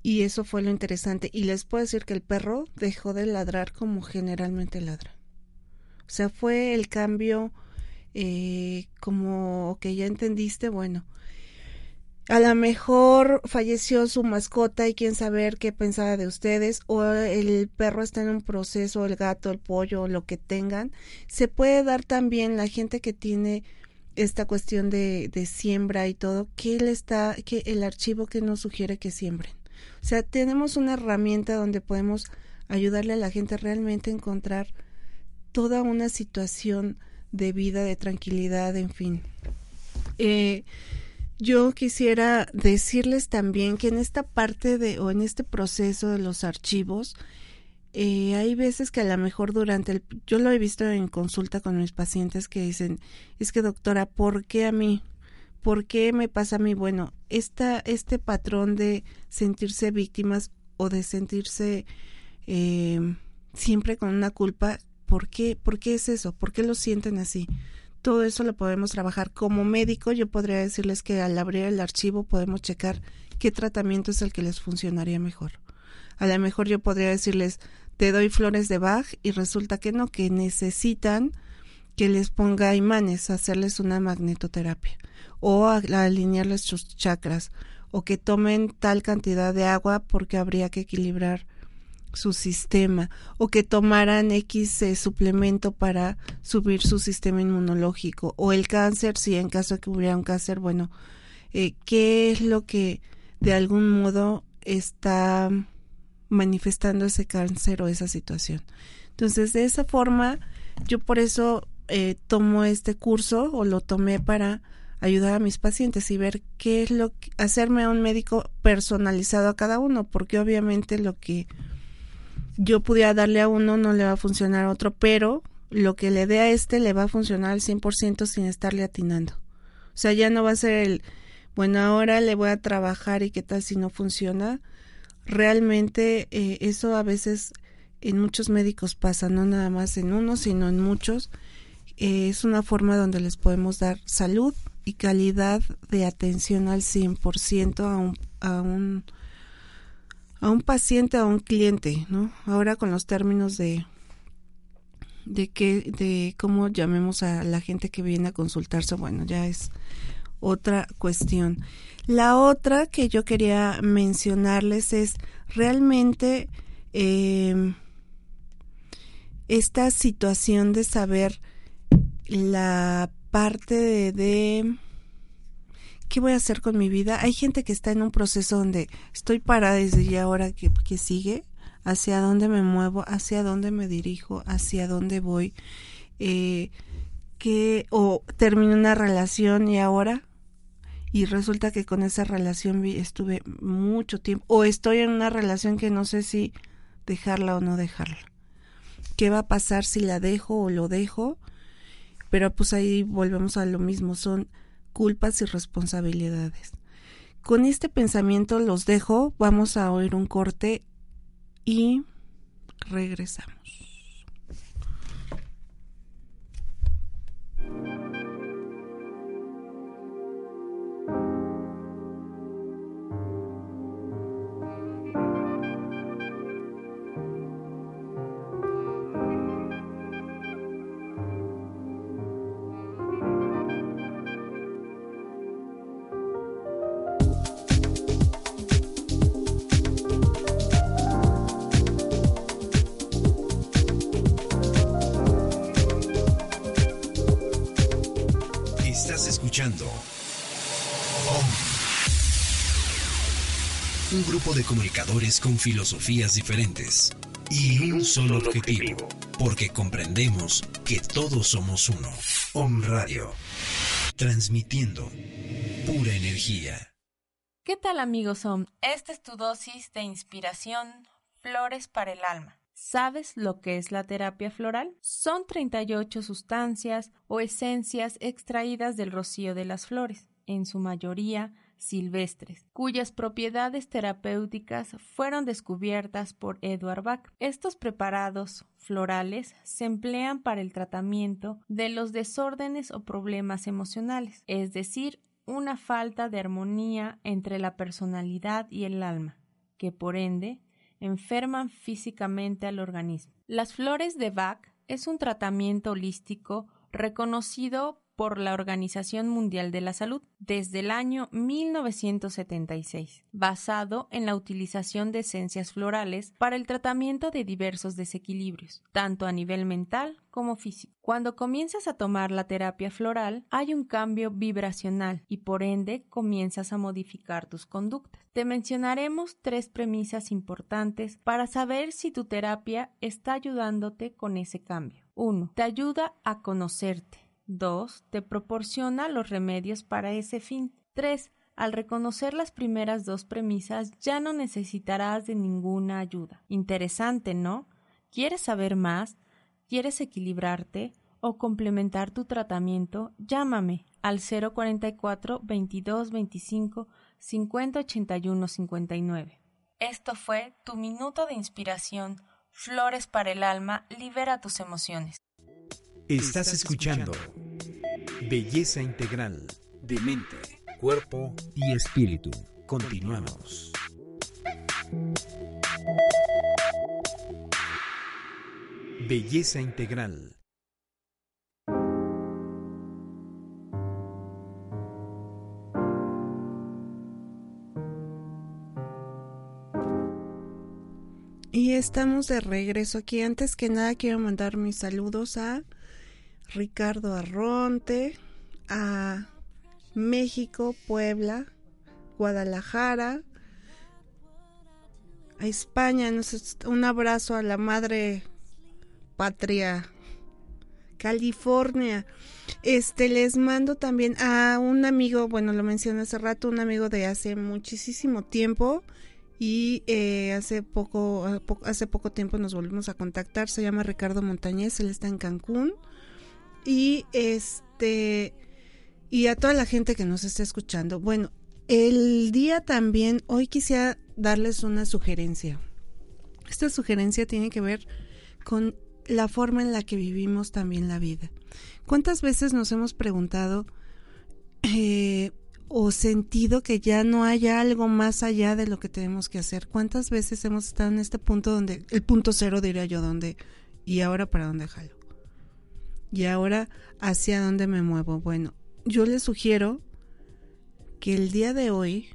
Y 0.02 0.22
eso 0.22 0.44
fue 0.44 0.62
lo 0.62 0.70
interesante. 0.70 1.30
Y 1.32 1.44
les 1.44 1.64
puedo 1.64 1.82
decir 1.82 2.04
que 2.04 2.14
el 2.14 2.22
perro 2.22 2.64
dejó 2.76 3.12
de 3.12 3.26
ladrar 3.26 3.72
como 3.72 4.02
generalmente 4.02 4.80
ladra. 4.80 5.14
O 6.06 6.10
sea, 6.10 6.28
fue 6.28 6.74
el 6.74 6.88
cambio 6.88 7.52
eh, 8.14 8.88
como 8.98 9.78
que 9.80 9.94
ya 9.94 10.06
entendiste, 10.06 10.68
bueno, 10.68 11.04
a 12.28 12.38
lo 12.38 12.54
mejor 12.54 13.40
falleció 13.44 14.06
su 14.06 14.22
mascota 14.22 14.86
y 14.86 14.94
quién 14.94 15.14
saber 15.16 15.56
qué 15.56 15.72
pensaba 15.72 16.16
de 16.16 16.28
ustedes, 16.28 16.80
o 16.86 17.02
el 17.02 17.68
perro 17.68 18.02
está 18.02 18.22
en 18.22 18.28
un 18.28 18.42
proceso, 18.42 19.04
el 19.04 19.16
gato, 19.16 19.50
el 19.50 19.58
pollo, 19.58 20.06
lo 20.06 20.24
que 20.24 20.36
tengan. 20.36 20.92
Se 21.26 21.48
puede 21.48 21.82
dar 21.82 22.04
también 22.04 22.56
la 22.56 22.68
gente 22.68 23.00
que 23.00 23.12
tiene 23.12 23.64
esta 24.22 24.46
cuestión 24.46 24.90
de, 24.90 25.28
de 25.28 25.46
siembra 25.46 26.08
y 26.08 26.14
todo, 26.14 26.48
que 26.56 26.76
él 26.76 26.88
está, 26.88 27.36
que 27.44 27.62
el 27.66 27.82
archivo 27.82 28.26
que 28.26 28.40
nos 28.40 28.60
sugiere 28.60 28.98
que 28.98 29.10
siembren. 29.10 29.52
O 30.02 30.06
sea, 30.06 30.22
tenemos 30.22 30.76
una 30.76 30.94
herramienta 30.94 31.54
donde 31.54 31.80
podemos 31.80 32.26
ayudarle 32.68 33.14
a 33.14 33.16
la 33.16 33.30
gente 33.30 33.56
realmente 33.56 34.10
a 34.10 34.14
encontrar 34.14 34.68
toda 35.52 35.82
una 35.82 36.08
situación 36.08 36.98
de 37.32 37.52
vida, 37.52 37.84
de 37.84 37.96
tranquilidad, 37.96 38.76
en 38.76 38.90
fin. 38.90 39.22
Eh, 40.18 40.64
yo 41.38 41.72
quisiera 41.72 42.46
decirles 42.52 43.28
también 43.28 43.76
que 43.76 43.88
en 43.88 43.98
esta 43.98 44.22
parte 44.22 44.78
de 44.78 44.98
o 44.98 45.10
en 45.10 45.22
este 45.22 45.42
proceso 45.42 46.10
de 46.10 46.18
los 46.18 46.44
archivos 46.44 47.16
eh, 47.92 48.34
hay 48.36 48.54
veces 48.54 48.90
que 48.90 49.00
a 49.00 49.04
lo 49.04 49.18
mejor 49.18 49.52
durante 49.52 49.92
el 49.92 50.02
yo 50.26 50.38
lo 50.38 50.50
he 50.50 50.58
visto 50.58 50.88
en 50.88 51.08
consulta 51.08 51.60
con 51.60 51.78
mis 51.78 51.92
pacientes 51.92 52.48
que 52.48 52.62
dicen 52.62 53.00
es 53.38 53.52
que 53.52 53.62
doctora 53.62 54.06
¿por 54.06 54.44
qué 54.44 54.66
a 54.66 54.72
mí? 54.72 55.02
¿por 55.62 55.84
qué 55.86 56.12
me 56.12 56.28
pasa 56.28 56.56
a 56.56 56.60
mí? 56.60 56.74
Bueno 56.74 57.12
esta 57.28 57.80
este 57.80 58.18
patrón 58.18 58.76
de 58.76 59.04
sentirse 59.28 59.90
víctimas 59.90 60.50
o 60.76 60.88
de 60.88 61.02
sentirse 61.02 61.84
eh, 62.46 63.00
siempre 63.54 63.96
con 63.96 64.10
una 64.10 64.30
culpa 64.30 64.78
¿por 65.06 65.28
qué? 65.28 65.56
¿por 65.60 65.78
qué 65.78 65.94
es 65.94 66.08
eso? 66.08 66.32
¿por 66.32 66.52
qué 66.52 66.62
lo 66.62 66.74
sienten 66.74 67.18
así? 67.18 67.48
todo 68.02 68.24
eso 68.24 68.44
lo 68.44 68.54
podemos 68.54 68.90
trabajar. 68.90 69.30
Como 69.30 69.64
médico, 69.64 70.12
yo 70.12 70.26
podría 70.26 70.56
decirles 70.56 71.02
que 71.02 71.20
al 71.20 71.36
abrir 71.38 71.64
el 71.64 71.80
archivo 71.80 72.22
podemos 72.22 72.62
checar 72.62 73.00
qué 73.38 73.50
tratamiento 73.50 74.10
es 74.10 74.22
el 74.22 74.32
que 74.32 74.42
les 74.42 74.60
funcionaría 74.60 75.18
mejor. 75.18 75.52
A 76.18 76.26
lo 76.26 76.38
mejor 76.38 76.68
yo 76.68 76.78
podría 76.78 77.08
decirles, 77.08 77.60
te 78.00 78.12
doy 78.12 78.30
flores 78.30 78.68
de 78.68 78.78
Bach 78.78 79.04
y 79.22 79.32
resulta 79.32 79.76
que 79.76 79.92
no, 79.92 80.08
que 80.08 80.30
necesitan 80.30 81.32
que 81.96 82.08
les 82.08 82.30
ponga 82.30 82.74
imanes, 82.74 83.28
hacerles 83.28 83.78
una 83.78 84.00
magnetoterapia 84.00 84.96
o 85.38 85.68
alinearles 85.68 86.62
sus 86.62 86.96
chakras 86.96 87.52
o 87.90 88.00
que 88.00 88.16
tomen 88.16 88.70
tal 88.70 89.02
cantidad 89.02 89.52
de 89.52 89.64
agua 89.64 89.98
porque 89.98 90.38
habría 90.38 90.70
que 90.70 90.80
equilibrar 90.80 91.44
su 92.14 92.32
sistema 92.32 93.10
o 93.36 93.48
que 93.48 93.64
tomaran 93.64 94.30
X 94.30 94.80
eh, 94.80 94.96
suplemento 94.96 95.70
para 95.70 96.16
subir 96.40 96.80
su 96.80 97.00
sistema 97.00 97.42
inmunológico 97.42 98.32
o 98.38 98.54
el 98.54 98.66
cáncer, 98.66 99.18
si 99.18 99.36
en 99.36 99.50
caso 99.50 99.74
de 99.74 99.80
que 99.80 99.90
hubiera 99.90 100.16
un 100.16 100.24
cáncer, 100.24 100.58
bueno, 100.58 100.90
eh, 101.52 101.74
¿qué 101.84 102.30
es 102.30 102.40
lo 102.40 102.64
que 102.64 103.02
de 103.40 103.52
algún 103.52 104.00
modo 104.00 104.42
está 104.62 105.50
manifestando 106.30 107.04
ese 107.04 107.26
cáncer 107.26 107.82
o 107.82 107.88
esa 107.88 108.08
situación? 108.08 108.62
Entonces, 109.10 109.52
de 109.52 109.64
esa 109.64 109.84
forma, 109.84 110.38
yo 110.88 110.98
por 110.98 111.18
eso 111.18 111.68
eh, 111.88 112.16
tomo 112.26 112.64
este 112.64 112.94
curso 112.94 113.50
o 113.52 113.66
lo 113.66 113.82
tomé 113.82 114.18
para 114.18 114.62
ayudar 115.00 115.34
a 115.34 115.38
mis 115.38 115.58
pacientes 115.58 116.10
y 116.10 116.16
ver 116.16 116.42
qué 116.58 116.82
es 116.82 116.90
lo 116.90 117.10
que, 117.18 117.30
hacerme 117.36 117.88
un 117.88 118.02
médico 118.02 118.50
personalizado 118.62 119.48
a 119.48 119.56
cada 119.56 119.78
uno, 119.78 120.04
porque 120.04 120.38
obviamente 120.38 120.98
lo 120.98 121.18
que 121.18 121.46
yo 122.56 122.80
pudiera 122.80 123.14
darle 123.14 123.40
a 123.40 123.48
uno, 123.48 123.76
no 123.76 123.92
le 123.92 124.04
va 124.04 124.12
a 124.12 124.16
funcionar 124.16 124.66
a 124.66 124.70
otro, 124.70 124.92
pero 124.92 125.42
lo 125.70 125.96
que 125.96 126.10
le 126.10 126.26
dé 126.26 126.40
a 126.40 126.50
este 126.50 126.80
le 126.80 126.92
va 126.92 127.04
a 127.04 127.08
funcionar 127.08 127.52
al 127.52 127.60
100% 127.60 128.26
sin 128.26 128.44
estarle 128.44 128.82
atinando. 128.82 129.34
O 129.94 129.98
sea, 130.00 130.12
ya 130.12 130.30
no 130.30 130.42
va 130.42 130.50
a 130.52 130.56
ser 130.56 130.86
el, 130.86 131.02
bueno, 131.56 131.80
ahora 131.80 132.20
le 132.20 132.34
voy 132.34 132.50
a 132.50 132.60
trabajar 132.60 133.22
y 133.22 133.30
qué 133.30 133.42
tal 133.42 133.62
si 133.62 133.76
no 133.76 133.88
funciona. 133.88 134.60
Realmente 135.30 136.26
eh, 136.32 136.58
eso 136.60 136.96
a 136.96 137.04
veces 137.04 137.52
en 138.00 138.18
muchos 138.18 138.48
médicos 138.48 138.96
pasa, 138.96 139.28
no 139.28 139.46
nada 139.46 139.70
más 139.70 139.96
en 139.96 140.12
uno, 140.12 140.36
sino 140.36 140.68
en 140.68 140.80
muchos. 140.80 141.30
Eh, 141.98 142.28
es 142.28 142.42
una 142.42 142.64
forma 142.64 142.96
donde 142.96 143.20
les 143.20 143.36
podemos 143.36 143.78
dar 143.78 144.00
salud 144.06 144.54
y 144.84 144.94
calidad 144.94 145.62
de 145.88 146.04
atención 146.04 146.66
al 146.66 146.80
100% 146.80 147.78
a 147.84 147.96
un, 147.96 148.18
a 148.40 148.60
un 148.60 149.04
a 150.40 150.50
un 150.50 150.62
paciente, 150.62 151.16
a 151.16 151.24
un 151.24 151.38
cliente, 151.38 152.06
¿no? 152.08 152.32
Ahora 152.44 152.74
con 152.74 152.90
los 152.90 153.06
términos 153.06 153.56
de 153.56 153.86
de 155.26 155.46
que 155.46 155.92
de 155.96 156.34
cómo 156.38 156.66
llamemos 156.66 157.22
a 157.22 157.44
la 157.44 157.60
gente 157.60 157.88
que 157.88 158.02
viene 158.02 158.30
a 158.30 158.32
consultarse, 158.32 158.96
bueno, 158.96 159.24
ya 159.24 159.46
es 159.46 159.70
otra 160.40 160.86
cuestión. 160.98 161.64
La 162.06 162.36
otra 162.36 162.86
que 162.86 163.08
yo 163.08 163.24
quería 163.24 163.78
mencionarles 163.82 164.92
es 164.92 165.14
realmente 165.48 166.48
eh, 166.92 167.74
esta 169.48 169.90
situación 169.90 170.72
de 170.72 170.84
saber 170.84 171.40
la 172.26 173.10
parte 173.30 174.12
de 174.12 174.76
¿qué 176.08 176.20
voy 176.20 176.32
a 176.32 176.36
hacer 176.36 176.60
con 176.60 176.76
mi 176.76 176.88
vida? 176.88 177.20
Hay 177.22 177.32
gente 177.32 177.62
que 177.62 177.72
está 177.72 177.92
en 177.92 178.02
un 178.02 178.10
proceso 178.10 178.58
donde 178.58 178.88
estoy 179.14 179.38
parada 179.38 179.76
desde 179.76 180.04
ya 180.04 180.24
ahora 180.24 180.50
que, 180.50 180.70
que 180.84 180.98
sigue, 180.98 181.44
hacia 181.84 182.20
dónde 182.20 182.48
me 182.48 182.62
muevo, 182.62 183.04
hacia 183.06 183.42
dónde 183.42 183.70
me 183.70 183.88
dirijo, 183.88 184.42
hacia 184.46 184.88
dónde 184.88 185.20
voy, 185.20 185.54
eh, 186.18 186.70
que 187.38 187.86
o 187.90 188.22
termino 188.36 188.74
una 188.74 188.94
relación 188.94 189.68
y 189.68 189.78
ahora 189.78 190.24
y 191.12 191.24
resulta 191.24 191.70
que 191.70 191.84
con 191.84 192.02
esa 192.02 192.24
relación 192.24 192.84
estuve 192.84 193.42
mucho 193.60 194.20
tiempo 194.20 194.44
o 194.48 194.64
estoy 194.64 194.98
en 194.98 195.10
una 195.10 195.30
relación 195.30 195.76
que 195.76 195.90
no 195.90 196.04
sé 196.04 196.22
si 196.22 196.52
dejarla 197.06 197.56
o 197.56 197.60
no 197.60 197.76
dejarla. 197.76 198.18
¿Qué 199.16 199.30
va 199.30 199.40
a 199.40 199.48
pasar 199.48 199.84
si 199.84 200.00
la 200.00 200.20
dejo 200.20 200.62
o 200.62 200.70
lo 200.70 200.88
dejo? 200.88 201.38
Pero 202.30 202.54
pues 202.54 202.72
ahí 202.72 203.02
volvemos 203.02 203.56
a 203.56 203.66
lo 203.66 203.78
mismo, 203.78 204.14
son 204.14 204.48
culpas 204.92 205.42
y 205.42 205.46
responsabilidades. 205.46 206.72
Con 207.42 207.64
este 207.64 207.88
pensamiento 207.88 208.60
los 208.60 208.86
dejo, 208.86 209.34
vamos 209.38 209.76
a 209.76 209.90
oír 209.90 210.14
un 210.14 210.26
corte 210.26 210.84
y 211.64 212.02
regresamos. 212.88 213.89
Grupo 254.40 254.56
de 254.56 254.64
comunicadores 254.64 255.38
con 255.38 255.58
filosofías 255.58 256.34
diferentes 256.34 257.14
y 257.50 257.90
un 257.92 258.04
solo 258.04 258.38
objetivo, 258.38 258.96
porque 259.38 259.68
comprendemos 259.68 260.62
que 260.84 261.00
todos 261.00 261.48
somos 261.48 261.88
uno. 261.88 262.08
Om 262.54 262.82
Radio, 262.82 263.32
transmitiendo 264.16 265.10
pura 265.84 266.14
energía. 266.14 266.94
¿Qué 267.64 267.76
tal 267.76 267.98
amigos 267.98 268.44
Om? 268.46 268.66
Esta 268.80 269.12
es 269.12 269.22
tu 269.22 269.36
dosis 269.36 269.92
de 269.92 270.02
inspiración, 270.02 271.06
flores 271.42 271.88
para 271.88 272.12
el 272.12 272.20
alma. 272.26 272.58
¿Sabes 272.72 273.36
lo 273.36 273.60
que 273.60 273.76
es 273.76 273.92
la 273.92 274.04
terapia 274.04 274.50
floral? 274.50 274.96
Son 275.02 275.46
38 275.46 276.22
sustancias 276.22 277.10
o 277.26 277.40
esencias 277.40 278.16
extraídas 278.20 278.96
del 278.96 279.10
rocío 279.10 279.54
de 279.54 279.66
las 279.66 279.86
flores, 279.86 280.28
en 280.46 280.64
su 280.64 280.78
mayoría 280.78 281.52
silvestres, 281.80 282.66
cuyas 282.72 283.10
propiedades 283.10 283.88
terapéuticas 283.88 284.96
fueron 284.98 285.44
descubiertas 285.44 286.34
por 286.34 286.58
Edward 286.60 287.02
Bach. 287.02 287.32
Estos 287.40 287.74
preparados 287.74 288.66
florales 288.76 289.56
se 289.64 289.86
emplean 289.86 290.42
para 290.42 290.60
el 290.60 290.72
tratamiento 290.72 291.58
de 291.68 291.88
los 291.88 292.12
desórdenes 292.12 292.90
o 292.90 293.04
problemas 293.04 293.66
emocionales, 293.66 294.44
es 294.46 294.72
decir, 294.72 295.20
una 295.46 295.76
falta 295.76 296.28
de 296.28 296.38
armonía 296.38 297.18
entre 297.24 297.58
la 297.58 297.76
personalidad 297.76 298.66
y 298.70 298.84
el 298.84 299.02
alma, 299.02 299.38
que 299.78 299.90
por 299.90 300.16
ende 300.16 300.60
enferman 301.00 301.70
físicamente 301.70 302.66
al 302.66 302.78
organismo. 302.78 303.32
Las 303.46 303.72
flores 303.72 304.18
de 304.18 304.30
Bach 304.30 304.60
es 304.86 305.06
un 305.06 305.18
tratamiento 305.18 305.92
holístico 305.92 306.68
reconocido 306.92 308.02
por 308.20 308.36
la 308.36 308.52
Organización 308.52 309.30
Mundial 309.30 309.70
de 309.70 309.80
la 309.80 309.94
Salud 309.94 310.20
desde 310.38 310.80
el 310.80 310.90
año 310.90 311.30
1976, 311.32 313.24
basado 313.32 314.08
en 314.10 314.26
la 314.26 314.36
utilización 314.36 315.10
de 315.10 315.20
esencias 315.20 315.72
florales 315.72 316.34
para 316.36 316.56
el 316.56 316.66
tratamiento 316.66 317.30
de 317.30 317.44
diversos 317.44 317.96
desequilibrios, 317.96 318.82
tanto 318.92 319.24
a 319.24 319.32
nivel 319.32 319.64
mental 319.64 320.18
como 320.28 320.56
físico. 320.56 320.92
Cuando 321.00 321.34
comienzas 321.34 321.88
a 321.88 321.94
tomar 321.94 322.30
la 322.30 322.44
terapia 322.44 322.90
floral, 322.90 323.46
hay 323.48 323.72
un 323.72 323.84
cambio 323.84 324.30
vibracional 324.30 325.24
y 325.26 325.38
por 325.38 325.62
ende 325.62 326.04
comienzas 326.10 326.74
a 326.74 326.76
modificar 326.76 327.46
tus 327.46 327.64
conductas. 327.64 328.20
Te 328.34 328.44
mencionaremos 328.44 329.38
tres 329.40 329.70
premisas 329.70 330.30
importantes 330.30 331.16
para 331.16 331.46
saber 331.46 331.90
si 331.92 332.10
tu 332.10 332.26
terapia 332.26 332.90
está 333.00 333.32
ayudándote 333.32 334.12
con 334.12 334.36
ese 334.36 334.62
cambio. 334.62 335.06
1. 335.14 335.52
Te 335.54 335.62
ayuda 335.62 336.12
a 336.22 336.42
conocerte. 336.42 337.19
2. 337.58 338.04
Te 338.10 338.22
proporciona 338.22 339.08
los 339.08 339.28
remedios 339.28 339.82
para 339.82 340.12
ese 340.12 340.40
fin. 340.40 340.74
3. 340.94 341.30
Al 341.56 341.72
reconocer 341.72 342.32
las 342.34 342.52
primeras 342.52 343.04
dos 343.04 343.24
premisas 343.24 343.90
ya 344.00 344.20
no 344.20 344.32
necesitarás 344.32 345.26
de 345.26 345.34
ninguna 345.34 345.98
ayuda. 345.98 346.42
Interesante, 346.48 347.34
¿no? 347.34 347.68
¿Quieres 348.10 348.40
saber 348.40 348.76
más? 348.76 349.16
¿Quieres 349.68 350.00
equilibrarte 350.00 350.94
o 351.20 351.36
complementar 351.38 352.10
tu 352.10 352.24
tratamiento? 352.24 353.12
Llámame 353.18 353.84
al 354.02 354.20
044 354.20 355.40
22 355.42 356.10
25 356.10 356.88
50 357.18 357.80
81 357.80 358.48
59. 358.48 359.40
Esto 359.80 360.14
fue 360.14 360.54
tu 360.64 360.76
minuto 360.76 361.26
de 361.26 361.34
inspiración. 361.34 362.22
Flores 362.52 363.06
para 363.06 363.32
el 363.32 363.42
alma, 363.42 363.86
libera 363.98 364.40
tus 364.40 364.60
emociones. 364.60 365.18
Estás 366.10 366.52
escuchando 366.52 367.12
Belleza 368.28 368.82
Integral 368.82 369.46
de 369.80 370.00
mente, 370.00 370.36
cuerpo 370.80 371.36
y 371.54 371.70
espíritu. 371.70 372.32
Continuamos. 372.66 373.70
Belleza 379.08 379.60
Integral. 379.60 380.34
Y 391.52 391.74
estamos 391.74 392.26
de 392.26 392.40
regreso 392.40 392.98
aquí. 392.98 393.22
Antes 393.22 393.54
que 393.54 393.68
nada 393.68 393.94
quiero 393.94 394.18
mandar 394.18 394.56
mis 394.56 394.74
saludos 394.74 395.36
a 395.36 395.62
Ricardo 396.54 397.14
Arronte, 397.14 398.16
a 398.68 399.28
México, 399.94 400.74
Puebla, 400.86 401.46
Guadalajara, 402.18 403.22
a 405.38 405.46
España, 405.46 406.10
un 406.66 406.84
abrazo 406.84 407.36
a 407.36 407.42
la 407.42 407.56
madre 407.56 408.22
patria, 409.16 409.86
California. 410.98 412.04
Este 412.62 413.08
les 413.08 413.36
mando 413.36 413.76
también 413.76 414.16
a 414.20 414.58
un 414.58 414.84
amigo, 414.84 415.28
bueno, 415.28 415.52
lo 415.52 415.62
mencioné 415.62 416.02
hace 416.02 416.18
rato, 416.18 416.48
un 416.48 416.58
amigo 416.58 416.88
de 416.88 417.06
hace 417.06 417.36
muchísimo 417.36 418.22
tiempo 418.24 418.82
y 419.38 419.82
eh, 419.86 420.32
hace 420.32 420.62
poco 420.62 421.40
hace 421.64 421.86
poco 421.86 422.10
tiempo 422.12 422.36
nos 422.38 422.54
volvimos 422.54 422.88
a 422.88 422.94
contactar, 422.94 423.48
se 423.48 423.62
llama 423.62 423.84
Ricardo 423.84 424.20
Montañez, 424.20 424.80
él 424.80 424.90
está 424.90 425.08
en 425.08 425.16
Cancún 425.16 425.74
y 426.64 427.04
este 427.12 428.34
y 429.10 429.26
a 429.26 429.36
toda 429.36 429.54
la 429.54 429.66
gente 429.66 429.96
que 429.96 430.04
nos 430.04 430.24
está 430.24 430.42
escuchando. 430.42 431.00
Bueno, 431.00 431.32
el 431.68 432.30
día 432.32 432.60
también 432.60 433.22
hoy 433.26 433.46
quisiera 433.46 433.98
darles 434.16 434.62
una 434.62 434.86
sugerencia. 434.86 435.60
Esta 436.48 436.70
sugerencia 436.70 437.26
tiene 437.26 437.50
que 437.50 437.60
ver 437.60 437.86
con 438.44 438.76
la 439.06 439.28
forma 439.28 439.62
en 439.62 439.72
la 439.72 439.82
que 439.82 439.96
vivimos 439.96 440.52
también 440.52 440.88
la 440.88 440.98
vida. 440.98 441.30
¿Cuántas 441.86 442.22
veces 442.22 442.52
nos 442.52 442.70
hemos 442.72 442.94
preguntado 442.94 443.66
eh, 444.62 445.32
o 445.68 445.90
sentido 445.90 446.62
que 446.62 446.80
ya 446.80 447.02
no 447.02 447.24
haya 447.24 447.60
algo 447.60 447.88
más 447.88 448.22
allá 448.22 448.54
de 448.54 448.66
lo 448.66 448.78
que 448.78 448.88
tenemos 448.88 449.28
que 449.28 449.38
hacer? 449.38 449.66
¿Cuántas 449.66 450.10
veces 450.10 450.44
hemos 450.44 450.66
estado 450.66 450.90
en 450.90 450.98
este 450.98 451.18
punto 451.18 451.50
donde, 451.50 451.84
el 451.90 452.02
punto 452.02 452.32
cero 452.32 452.60
diría 452.60 452.84
yo, 452.84 453.00
donde, 453.00 453.36
y 453.84 454.00
ahora 454.00 454.30
para 454.30 454.46
dónde 454.46 454.68
jalo? 454.68 454.99
Y 456.12 456.24
ahora, 456.24 456.68
¿hacia 457.00 457.40
dónde 457.40 457.66
me 457.66 457.82
muevo? 457.82 458.20
Bueno, 458.20 458.54
yo 458.84 459.06
les 459.06 459.22
sugiero 459.22 459.80
que 460.98 461.14
el 461.14 461.30
día 461.30 461.54
de 461.54 461.70
hoy, 461.70 462.08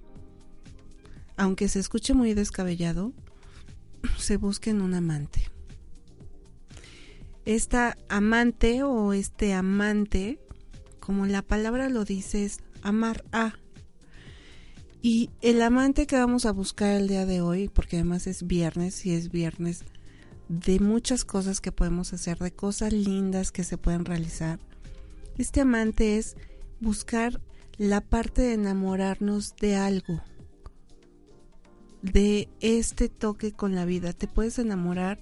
aunque 1.38 1.68
se 1.68 1.80
escuche 1.80 2.14
muy 2.14 2.34
descabellado, 2.34 3.14
se 4.18 4.38
busquen 4.38 4.82
un 4.82 4.93
amante. 4.93 5.50
Esta 7.46 7.98
amante 8.10 8.84
o 8.84 9.14
este 9.14 9.54
amante, 9.54 10.39
como 11.00 11.26
la 11.26 11.41
palabra 11.41 11.89
lo 11.89 12.04
dice, 12.04 12.46
es 12.46 12.60
amar 12.82 13.24
a. 13.32 13.54
Y 15.02 15.30
el 15.41 15.62
amante 15.62 16.08
que 16.08 16.18
vamos 16.18 16.46
a 16.48 16.52
buscar 16.52 16.96
el 16.96 17.08
día 17.08 17.28
de 17.28 17.41
hoy, 17.41 17.70
porque 17.70 17.98
además 17.98 18.26
es 18.26 18.48
viernes 18.48 19.06
y 19.06 19.14
es 19.14 19.30
viernes 19.30 19.84
de 20.48 20.80
muchas 20.80 21.26
cosas 21.26 21.62
que 21.62 21.72
podemos 21.72 22.14
hacer, 22.14 22.38
de 22.38 22.52
cosas 22.52 22.93
lindas 22.93 23.52
que 23.52 23.64
se 23.64 23.78
pueden 23.78 24.06
realizar. 24.06 24.60
Este 25.38 25.62
amante 25.62 26.18
es 26.18 26.38
buscar 26.80 27.41
la 27.78 28.02
parte 28.02 28.41
de 28.41 28.54
enamorarnos 28.54 29.56
de 29.58 29.76
algo, 29.76 30.22
de 32.02 32.48
este 32.62 33.10
toque 33.10 33.52
con 33.52 33.76
la 33.76 33.86
vida. 33.86 34.14
Te 34.14 34.28
puedes 34.28 34.60
enamorar 34.60 35.20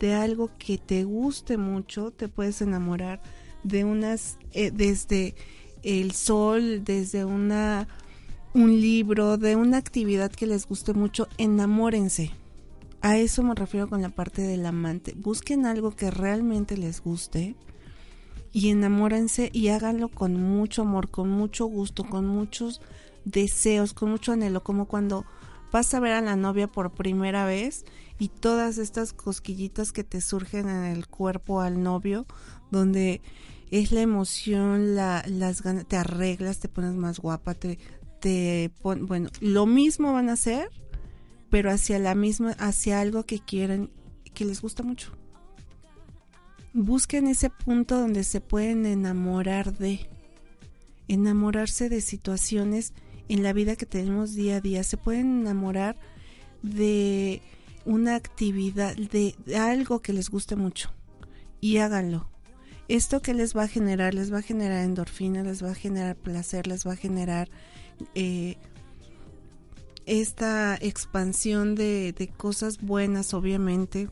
de 0.00 0.14
algo 0.14 0.50
que 0.58 0.76
te 0.76 1.04
guste 1.04 1.56
mucho, 1.56 2.10
te 2.10 2.28
puedes 2.28 2.60
enamorar 2.60 3.22
de 3.62 3.84
unas, 3.84 4.38
eh, 4.52 4.70
desde 4.70 5.34
el 5.82 6.12
sol, 6.12 6.82
desde 6.84 7.24
una, 7.24 7.88
un 8.52 8.80
libro, 8.80 9.38
de 9.38 9.56
una 9.56 9.78
actividad 9.78 10.30
que 10.30 10.46
les 10.46 10.66
guste 10.66 10.92
mucho, 10.92 11.28
enamórense 11.38 12.32
a 13.04 13.18
eso 13.18 13.42
me 13.42 13.54
refiero 13.54 13.86
con 13.86 14.00
la 14.00 14.08
parte 14.08 14.40
del 14.40 14.64
amante. 14.64 15.12
Busquen 15.14 15.66
algo 15.66 15.94
que 15.94 16.10
realmente 16.10 16.78
les 16.78 17.02
guste 17.02 17.54
y 18.50 18.70
enamórense 18.70 19.50
y 19.52 19.68
háganlo 19.68 20.08
con 20.08 20.40
mucho 20.40 20.82
amor, 20.82 21.10
con 21.10 21.28
mucho 21.28 21.66
gusto, 21.66 22.04
con 22.04 22.26
muchos 22.26 22.80
deseos, 23.26 23.92
con 23.92 24.10
mucho 24.10 24.32
anhelo, 24.32 24.64
como 24.64 24.86
cuando 24.86 25.26
vas 25.70 25.92
a 25.92 26.00
ver 26.00 26.12
a 26.12 26.22
la 26.22 26.34
novia 26.34 26.66
por 26.66 26.94
primera 26.94 27.44
vez 27.44 27.84
y 28.18 28.28
todas 28.28 28.78
estas 28.78 29.12
cosquillitas 29.12 29.92
que 29.92 30.02
te 30.02 30.22
surgen 30.22 30.70
en 30.70 30.84
el 30.84 31.06
cuerpo 31.06 31.60
al 31.60 31.82
novio, 31.82 32.24
donde 32.70 33.20
es 33.70 33.92
la 33.92 34.00
emoción, 34.00 34.94
la, 34.94 35.22
las 35.26 35.60
ganas, 35.60 35.84
te 35.84 35.98
arreglas, 35.98 36.58
te 36.58 36.70
pones 36.70 36.94
más 36.94 37.20
guapa, 37.20 37.52
te, 37.52 37.78
te 38.20 38.72
bueno, 38.82 39.28
lo 39.42 39.66
mismo 39.66 40.14
van 40.14 40.30
a 40.30 40.34
hacer 40.34 40.70
pero 41.54 41.70
hacia 41.70 42.00
la 42.00 42.16
misma, 42.16 42.50
hacia 42.58 43.00
algo 43.00 43.26
que 43.26 43.38
quieren, 43.38 43.88
que 44.34 44.44
les 44.44 44.60
gusta 44.60 44.82
mucho. 44.82 45.12
Busquen 46.72 47.28
ese 47.28 47.48
punto 47.48 47.96
donde 47.96 48.24
se 48.24 48.40
pueden 48.40 48.86
enamorar 48.86 49.78
de. 49.78 50.00
enamorarse 51.06 51.88
de 51.88 52.00
situaciones 52.00 52.92
en 53.28 53.44
la 53.44 53.52
vida 53.52 53.76
que 53.76 53.86
tenemos 53.86 54.34
día 54.34 54.56
a 54.56 54.60
día. 54.60 54.82
Se 54.82 54.96
pueden 54.96 55.42
enamorar 55.42 55.96
de 56.62 57.40
una 57.84 58.16
actividad, 58.16 58.96
de, 58.96 59.36
algo 59.56 60.02
que 60.02 60.12
les 60.12 60.30
guste 60.30 60.56
mucho 60.56 60.90
y 61.60 61.76
háganlo. 61.76 62.28
Esto 62.88 63.22
que 63.22 63.32
les 63.32 63.56
va 63.56 63.62
a 63.62 63.68
generar, 63.68 64.12
les 64.12 64.32
va 64.32 64.38
a 64.38 64.42
generar 64.42 64.82
endorfina, 64.82 65.44
les 65.44 65.62
va 65.62 65.70
a 65.70 65.76
generar 65.76 66.16
placer, 66.16 66.66
les 66.66 66.84
va 66.84 66.94
a 66.94 66.96
generar 66.96 67.48
eh, 68.16 68.56
esta 70.06 70.76
expansión 70.76 71.74
de, 71.74 72.12
de 72.12 72.28
cosas 72.28 72.80
buenas, 72.80 73.34
obviamente, 73.34 74.08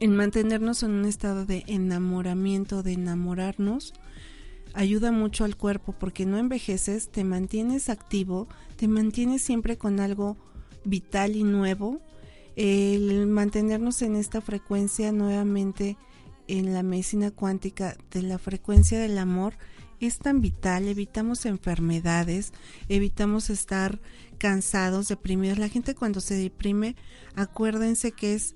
en 0.00 0.14
mantenernos 0.16 0.82
en 0.82 0.90
un 0.92 1.04
estado 1.06 1.46
de 1.46 1.64
enamoramiento, 1.66 2.82
de 2.82 2.92
enamorarnos, 2.92 3.94
ayuda 4.74 5.10
mucho 5.10 5.44
al 5.44 5.56
cuerpo 5.56 5.94
porque 5.98 6.26
no 6.26 6.38
envejeces, 6.38 7.08
te 7.08 7.24
mantienes 7.24 7.88
activo, 7.88 8.46
te 8.76 8.88
mantienes 8.88 9.42
siempre 9.42 9.78
con 9.78 10.00
algo 10.00 10.36
vital 10.84 11.34
y 11.34 11.42
nuevo. 11.42 12.00
El 12.56 13.26
mantenernos 13.26 14.02
en 14.02 14.16
esta 14.16 14.40
frecuencia 14.40 15.12
nuevamente 15.12 15.96
en 16.48 16.72
la 16.72 16.82
medicina 16.82 17.30
cuántica 17.30 17.96
de 18.10 18.22
la 18.22 18.38
frecuencia 18.38 18.98
del 19.00 19.18
amor 19.18 19.54
es 20.00 20.18
tan 20.18 20.40
vital, 20.40 20.88
evitamos 20.88 21.46
enfermedades, 21.46 22.52
evitamos 22.88 23.50
estar 23.50 24.00
cansados, 24.38 25.08
deprimidos. 25.08 25.58
La 25.58 25.68
gente 25.68 25.94
cuando 25.94 26.20
se 26.20 26.34
deprime, 26.34 26.96
acuérdense 27.34 28.12
que 28.12 28.34
es 28.34 28.54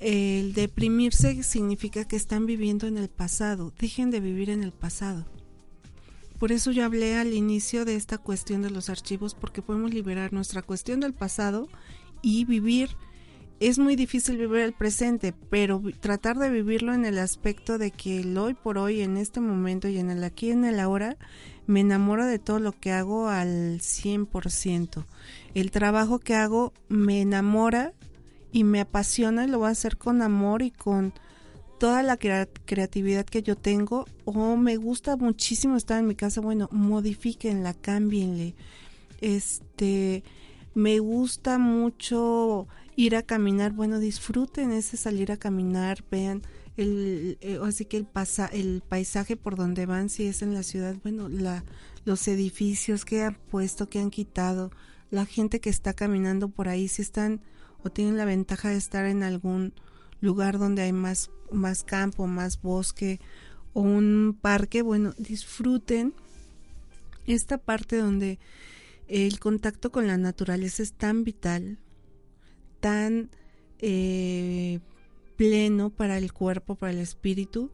el 0.00 0.54
deprimirse 0.54 1.42
significa 1.42 2.06
que 2.06 2.16
están 2.16 2.46
viviendo 2.46 2.86
en 2.86 2.96
el 2.96 3.10
pasado. 3.10 3.72
Dejen 3.78 4.10
de 4.10 4.20
vivir 4.20 4.48
en 4.48 4.62
el 4.62 4.72
pasado. 4.72 5.26
Por 6.38 6.52
eso 6.52 6.70
yo 6.70 6.86
hablé 6.86 7.16
al 7.16 7.34
inicio 7.34 7.84
de 7.84 7.96
esta 7.96 8.16
cuestión 8.16 8.62
de 8.62 8.70
los 8.70 8.88
archivos, 8.88 9.34
porque 9.34 9.60
podemos 9.60 9.92
liberar 9.92 10.32
nuestra 10.32 10.62
cuestión 10.62 11.00
del 11.00 11.12
pasado 11.12 11.68
y 12.22 12.46
vivir. 12.46 12.96
Es 13.60 13.78
muy 13.78 13.94
difícil 13.94 14.38
vivir 14.38 14.60
el 14.60 14.72
presente, 14.72 15.34
pero 15.50 15.82
tratar 16.00 16.38
de 16.38 16.48
vivirlo 16.48 16.94
en 16.94 17.04
el 17.04 17.18
aspecto 17.18 17.76
de 17.76 17.90
que 17.90 18.20
el 18.20 18.38
hoy 18.38 18.54
por 18.54 18.78
hoy, 18.78 19.02
en 19.02 19.18
este 19.18 19.40
momento 19.40 19.86
y 19.86 19.98
en 19.98 20.08
el 20.08 20.24
aquí 20.24 20.46
y 20.46 20.52
en 20.52 20.64
el 20.64 20.80
ahora, 20.80 21.18
me 21.66 21.80
enamoro 21.80 22.24
de 22.24 22.38
todo 22.38 22.58
lo 22.58 22.72
que 22.72 22.90
hago 22.90 23.28
al 23.28 23.80
100%. 23.80 25.04
El 25.52 25.70
trabajo 25.70 26.18
que 26.20 26.36
hago 26.36 26.72
me 26.88 27.20
enamora 27.20 27.92
y 28.50 28.64
me 28.64 28.80
apasiona 28.80 29.44
y 29.44 29.48
lo 29.48 29.58
voy 29.58 29.68
a 29.68 29.72
hacer 29.72 29.98
con 29.98 30.22
amor 30.22 30.62
y 30.62 30.70
con 30.70 31.12
toda 31.78 32.02
la 32.02 32.16
creatividad 32.16 33.26
que 33.26 33.42
yo 33.42 33.56
tengo 33.56 34.06
o 34.24 34.56
me 34.56 34.76
gusta 34.78 35.18
muchísimo 35.18 35.76
estar 35.76 35.98
en 35.98 36.06
mi 36.06 36.14
casa, 36.14 36.40
bueno, 36.40 36.70
modifíquenla, 36.72 37.74
cámbienle. 37.74 38.54
Este, 39.20 40.24
me 40.74 40.98
gusta 40.98 41.58
mucho 41.58 42.66
ir 43.00 43.16
a 43.16 43.22
caminar, 43.22 43.72
bueno, 43.72 43.98
disfruten 43.98 44.72
ese 44.72 44.98
salir 44.98 45.32
a 45.32 45.38
caminar, 45.38 46.04
vean 46.10 46.42
el 46.76 47.38
eh, 47.40 47.58
así 47.62 47.86
que 47.86 47.96
el 47.96 48.04
pasa 48.04 48.46
el 48.46 48.82
paisaje 48.86 49.36
por 49.36 49.56
donde 49.56 49.86
van 49.86 50.10
si 50.10 50.26
es 50.26 50.42
en 50.42 50.52
la 50.52 50.62
ciudad, 50.62 50.96
bueno, 51.02 51.28
la 51.30 51.64
los 52.04 52.28
edificios 52.28 53.06
que 53.06 53.22
han 53.22 53.36
puesto, 53.50 53.88
que 53.88 54.00
han 54.00 54.10
quitado, 54.10 54.70
la 55.10 55.24
gente 55.24 55.60
que 55.60 55.70
está 55.70 55.94
caminando 55.94 56.50
por 56.50 56.68
ahí 56.68 56.88
si 56.88 57.00
están 57.00 57.40
o 57.82 57.90
tienen 57.90 58.18
la 58.18 58.26
ventaja 58.26 58.68
de 58.68 58.76
estar 58.76 59.06
en 59.06 59.22
algún 59.22 59.72
lugar 60.20 60.58
donde 60.58 60.82
hay 60.82 60.92
más, 60.92 61.30
más 61.50 61.82
campo, 61.82 62.26
más 62.26 62.60
bosque 62.60 63.18
o 63.72 63.80
un 63.80 64.38
parque, 64.38 64.82
bueno, 64.82 65.14
disfruten 65.16 66.12
esta 67.26 67.56
parte 67.56 67.96
donde 67.96 68.38
el 69.08 69.38
contacto 69.38 69.90
con 69.90 70.06
la 70.06 70.18
naturaleza 70.18 70.82
es 70.82 70.92
tan 70.92 71.24
vital, 71.24 71.78
tan 72.80 73.30
eh, 73.78 74.80
pleno 75.36 75.90
para 75.90 76.18
el 76.18 76.32
cuerpo, 76.32 76.74
para 76.74 76.92
el 76.92 76.98
espíritu. 76.98 77.70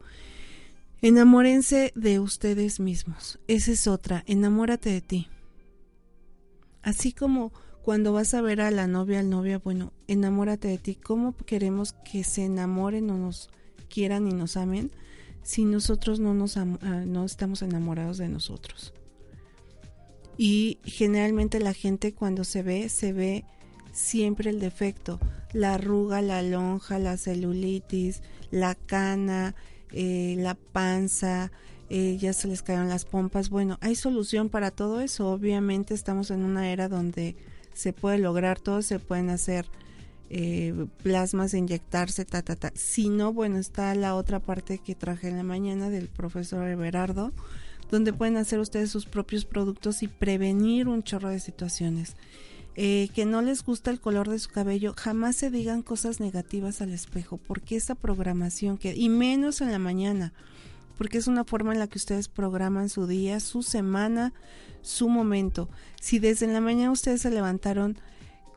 Enamórense 1.01 1.91
de 1.95 2.19
ustedes 2.19 2.79
mismos. 2.79 3.39
Esa 3.47 3.71
es 3.71 3.87
otra. 3.87 4.23
Enamórate 4.25 4.89
de 4.89 5.01
ti. 5.01 5.27
Así 6.81 7.11
como 7.11 7.51
cuando 7.83 8.13
vas 8.13 8.33
a 8.33 8.41
ver 8.41 8.61
a 8.61 8.71
la 8.71 8.87
novia, 8.87 9.19
al 9.19 9.29
novio, 9.29 9.61
bueno, 9.63 9.93
enamórate 10.07 10.67
de 10.67 10.77
ti. 10.77 10.95
¿Cómo 10.95 11.35
queremos 11.35 11.93
que 11.93 12.23
se 12.23 12.45
enamoren 12.45 13.09
o 13.09 13.17
nos 13.17 13.49
quieran 13.89 14.27
y 14.27 14.33
nos 14.33 14.57
amen 14.57 14.91
si 15.43 15.63
nosotros 15.63 16.19
no, 16.19 16.33
nos 16.33 16.57
ah, 16.57 16.65
no 16.65 17.23
estamos 17.23 17.61
enamorados 17.61 18.17
de 18.17 18.27
nosotros? 18.27 18.93
Y 20.37 20.79
generalmente 20.83 21.59
la 21.59 21.73
gente 21.73 22.13
cuando 22.13 22.43
se 22.43 22.61
ve, 22.61 22.89
se 22.89 23.13
ve 23.13 23.45
siempre 23.97 24.51
el 24.51 24.59
defecto, 24.59 25.19
la 25.53 25.73
arruga, 25.73 26.21
la 26.21 26.41
lonja, 26.43 26.99
la 26.99 27.17
celulitis, 27.17 28.21
la 28.51 28.75
cana, 28.75 29.55
eh, 29.91 30.35
la 30.37 30.53
panza, 30.55 31.51
eh, 31.89 32.17
ya 32.19 32.33
se 32.33 32.47
les 32.47 32.61
caen 32.61 32.89
las 32.89 33.05
pompas. 33.05 33.49
Bueno, 33.49 33.77
hay 33.81 33.95
solución 33.95 34.49
para 34.49 34.71
todo 34.71 35.01
eso. 35.01 35.31
Obviamente 35.31 35.93
estamos 35.93 36.31
en 36.31 36.43
una 36.43 36.71
era 36.71 36.87
donde 36.87 37.35
se 37.73 37.91
puede 37.91 38.19
lograr 38.19 38.59
todo, 38.59 38.81
se 38.81 38.99
pueden 38.99 39.29
hacer 39.29 39.65
eh, 40.29 40.85
plasmas, 41.01 41.53
inyectarse, 41.53 42.23
ta, 42.23 42.43
ta, 42.43 42.55
ta. 42.55 42.71
Si 42.75 43.09
no, 43.09 43.33
bueno, 43.33 43.57
está 43.57 43.95
la 43.95 44.15
otra 44.15 44.39
parte 44.39 44.77
que 44.77 44.93
traje 44.93 45.29
en 45.29 45.37
la 45.37 45.43
mañana 45.43 45.89
del 45.89 46.07
profesor 46.07 46.67
Everardo, 46.67 47.31
donde 47.89 48.13
pueden 48.13 48.37
hacer 48.37 48.59
ustedes 48.59 48.91
sus 48.91 49.05
propios 49.05 49.45
productos 49.45 50.03
y 50.03 50.07
prevenir 50.07 50.87
un 50.87 51.01
chorro 51.01 51.29
de 51.29 51.39
situaciones. 51.39 52.15
Eh, 52.79 53.09
que 53.15 53.25
no 53.25 53.41
les 53.41 53.63
gusta 53.63 53.89
el 53.89 53.99
color 53.99 54.29
de 54.29 54.37
su 54.37 54.51
cabello, 54.51 54.93
jamás 54.95 55.35
se 55.35 55.49
digan 55.49 55.81
cosas 55.81 56.19
negativas 56.19 56.79
al 56.79 56.93
espejo, 56.93 57.37
porque 57.37 57.75
esa 57.75 57.95
programación 57.95 58.77
que, 58.77 58.95
y 58.95 59.09
menos 59.09 59.61
en 59.61 59.71
la 59.71 59.79
mañana, 59.79 60.31
porque 60.95 61.17
es 61.17 61.25
una 61.25 61.43
forma 61.43 61.73
en 61.73 61.79
la 61.79 61.87
que 61.87 61.97
ustedes 61.97 62.27
programan 62.27 62.89
su 62.89 63.07
día, 63.07 63.39
su 63.39 63.63
semana, 63.63 64.31
su 64.83 65.09
momento. 65.09 65.69
Si 65.99 66.19
desde 66.19 66.45
la 66.45 66.61
mañana 66.61 66.91
ustedes 66.91 67.23
se 67.23 67.31
levantaron 67.31 67.97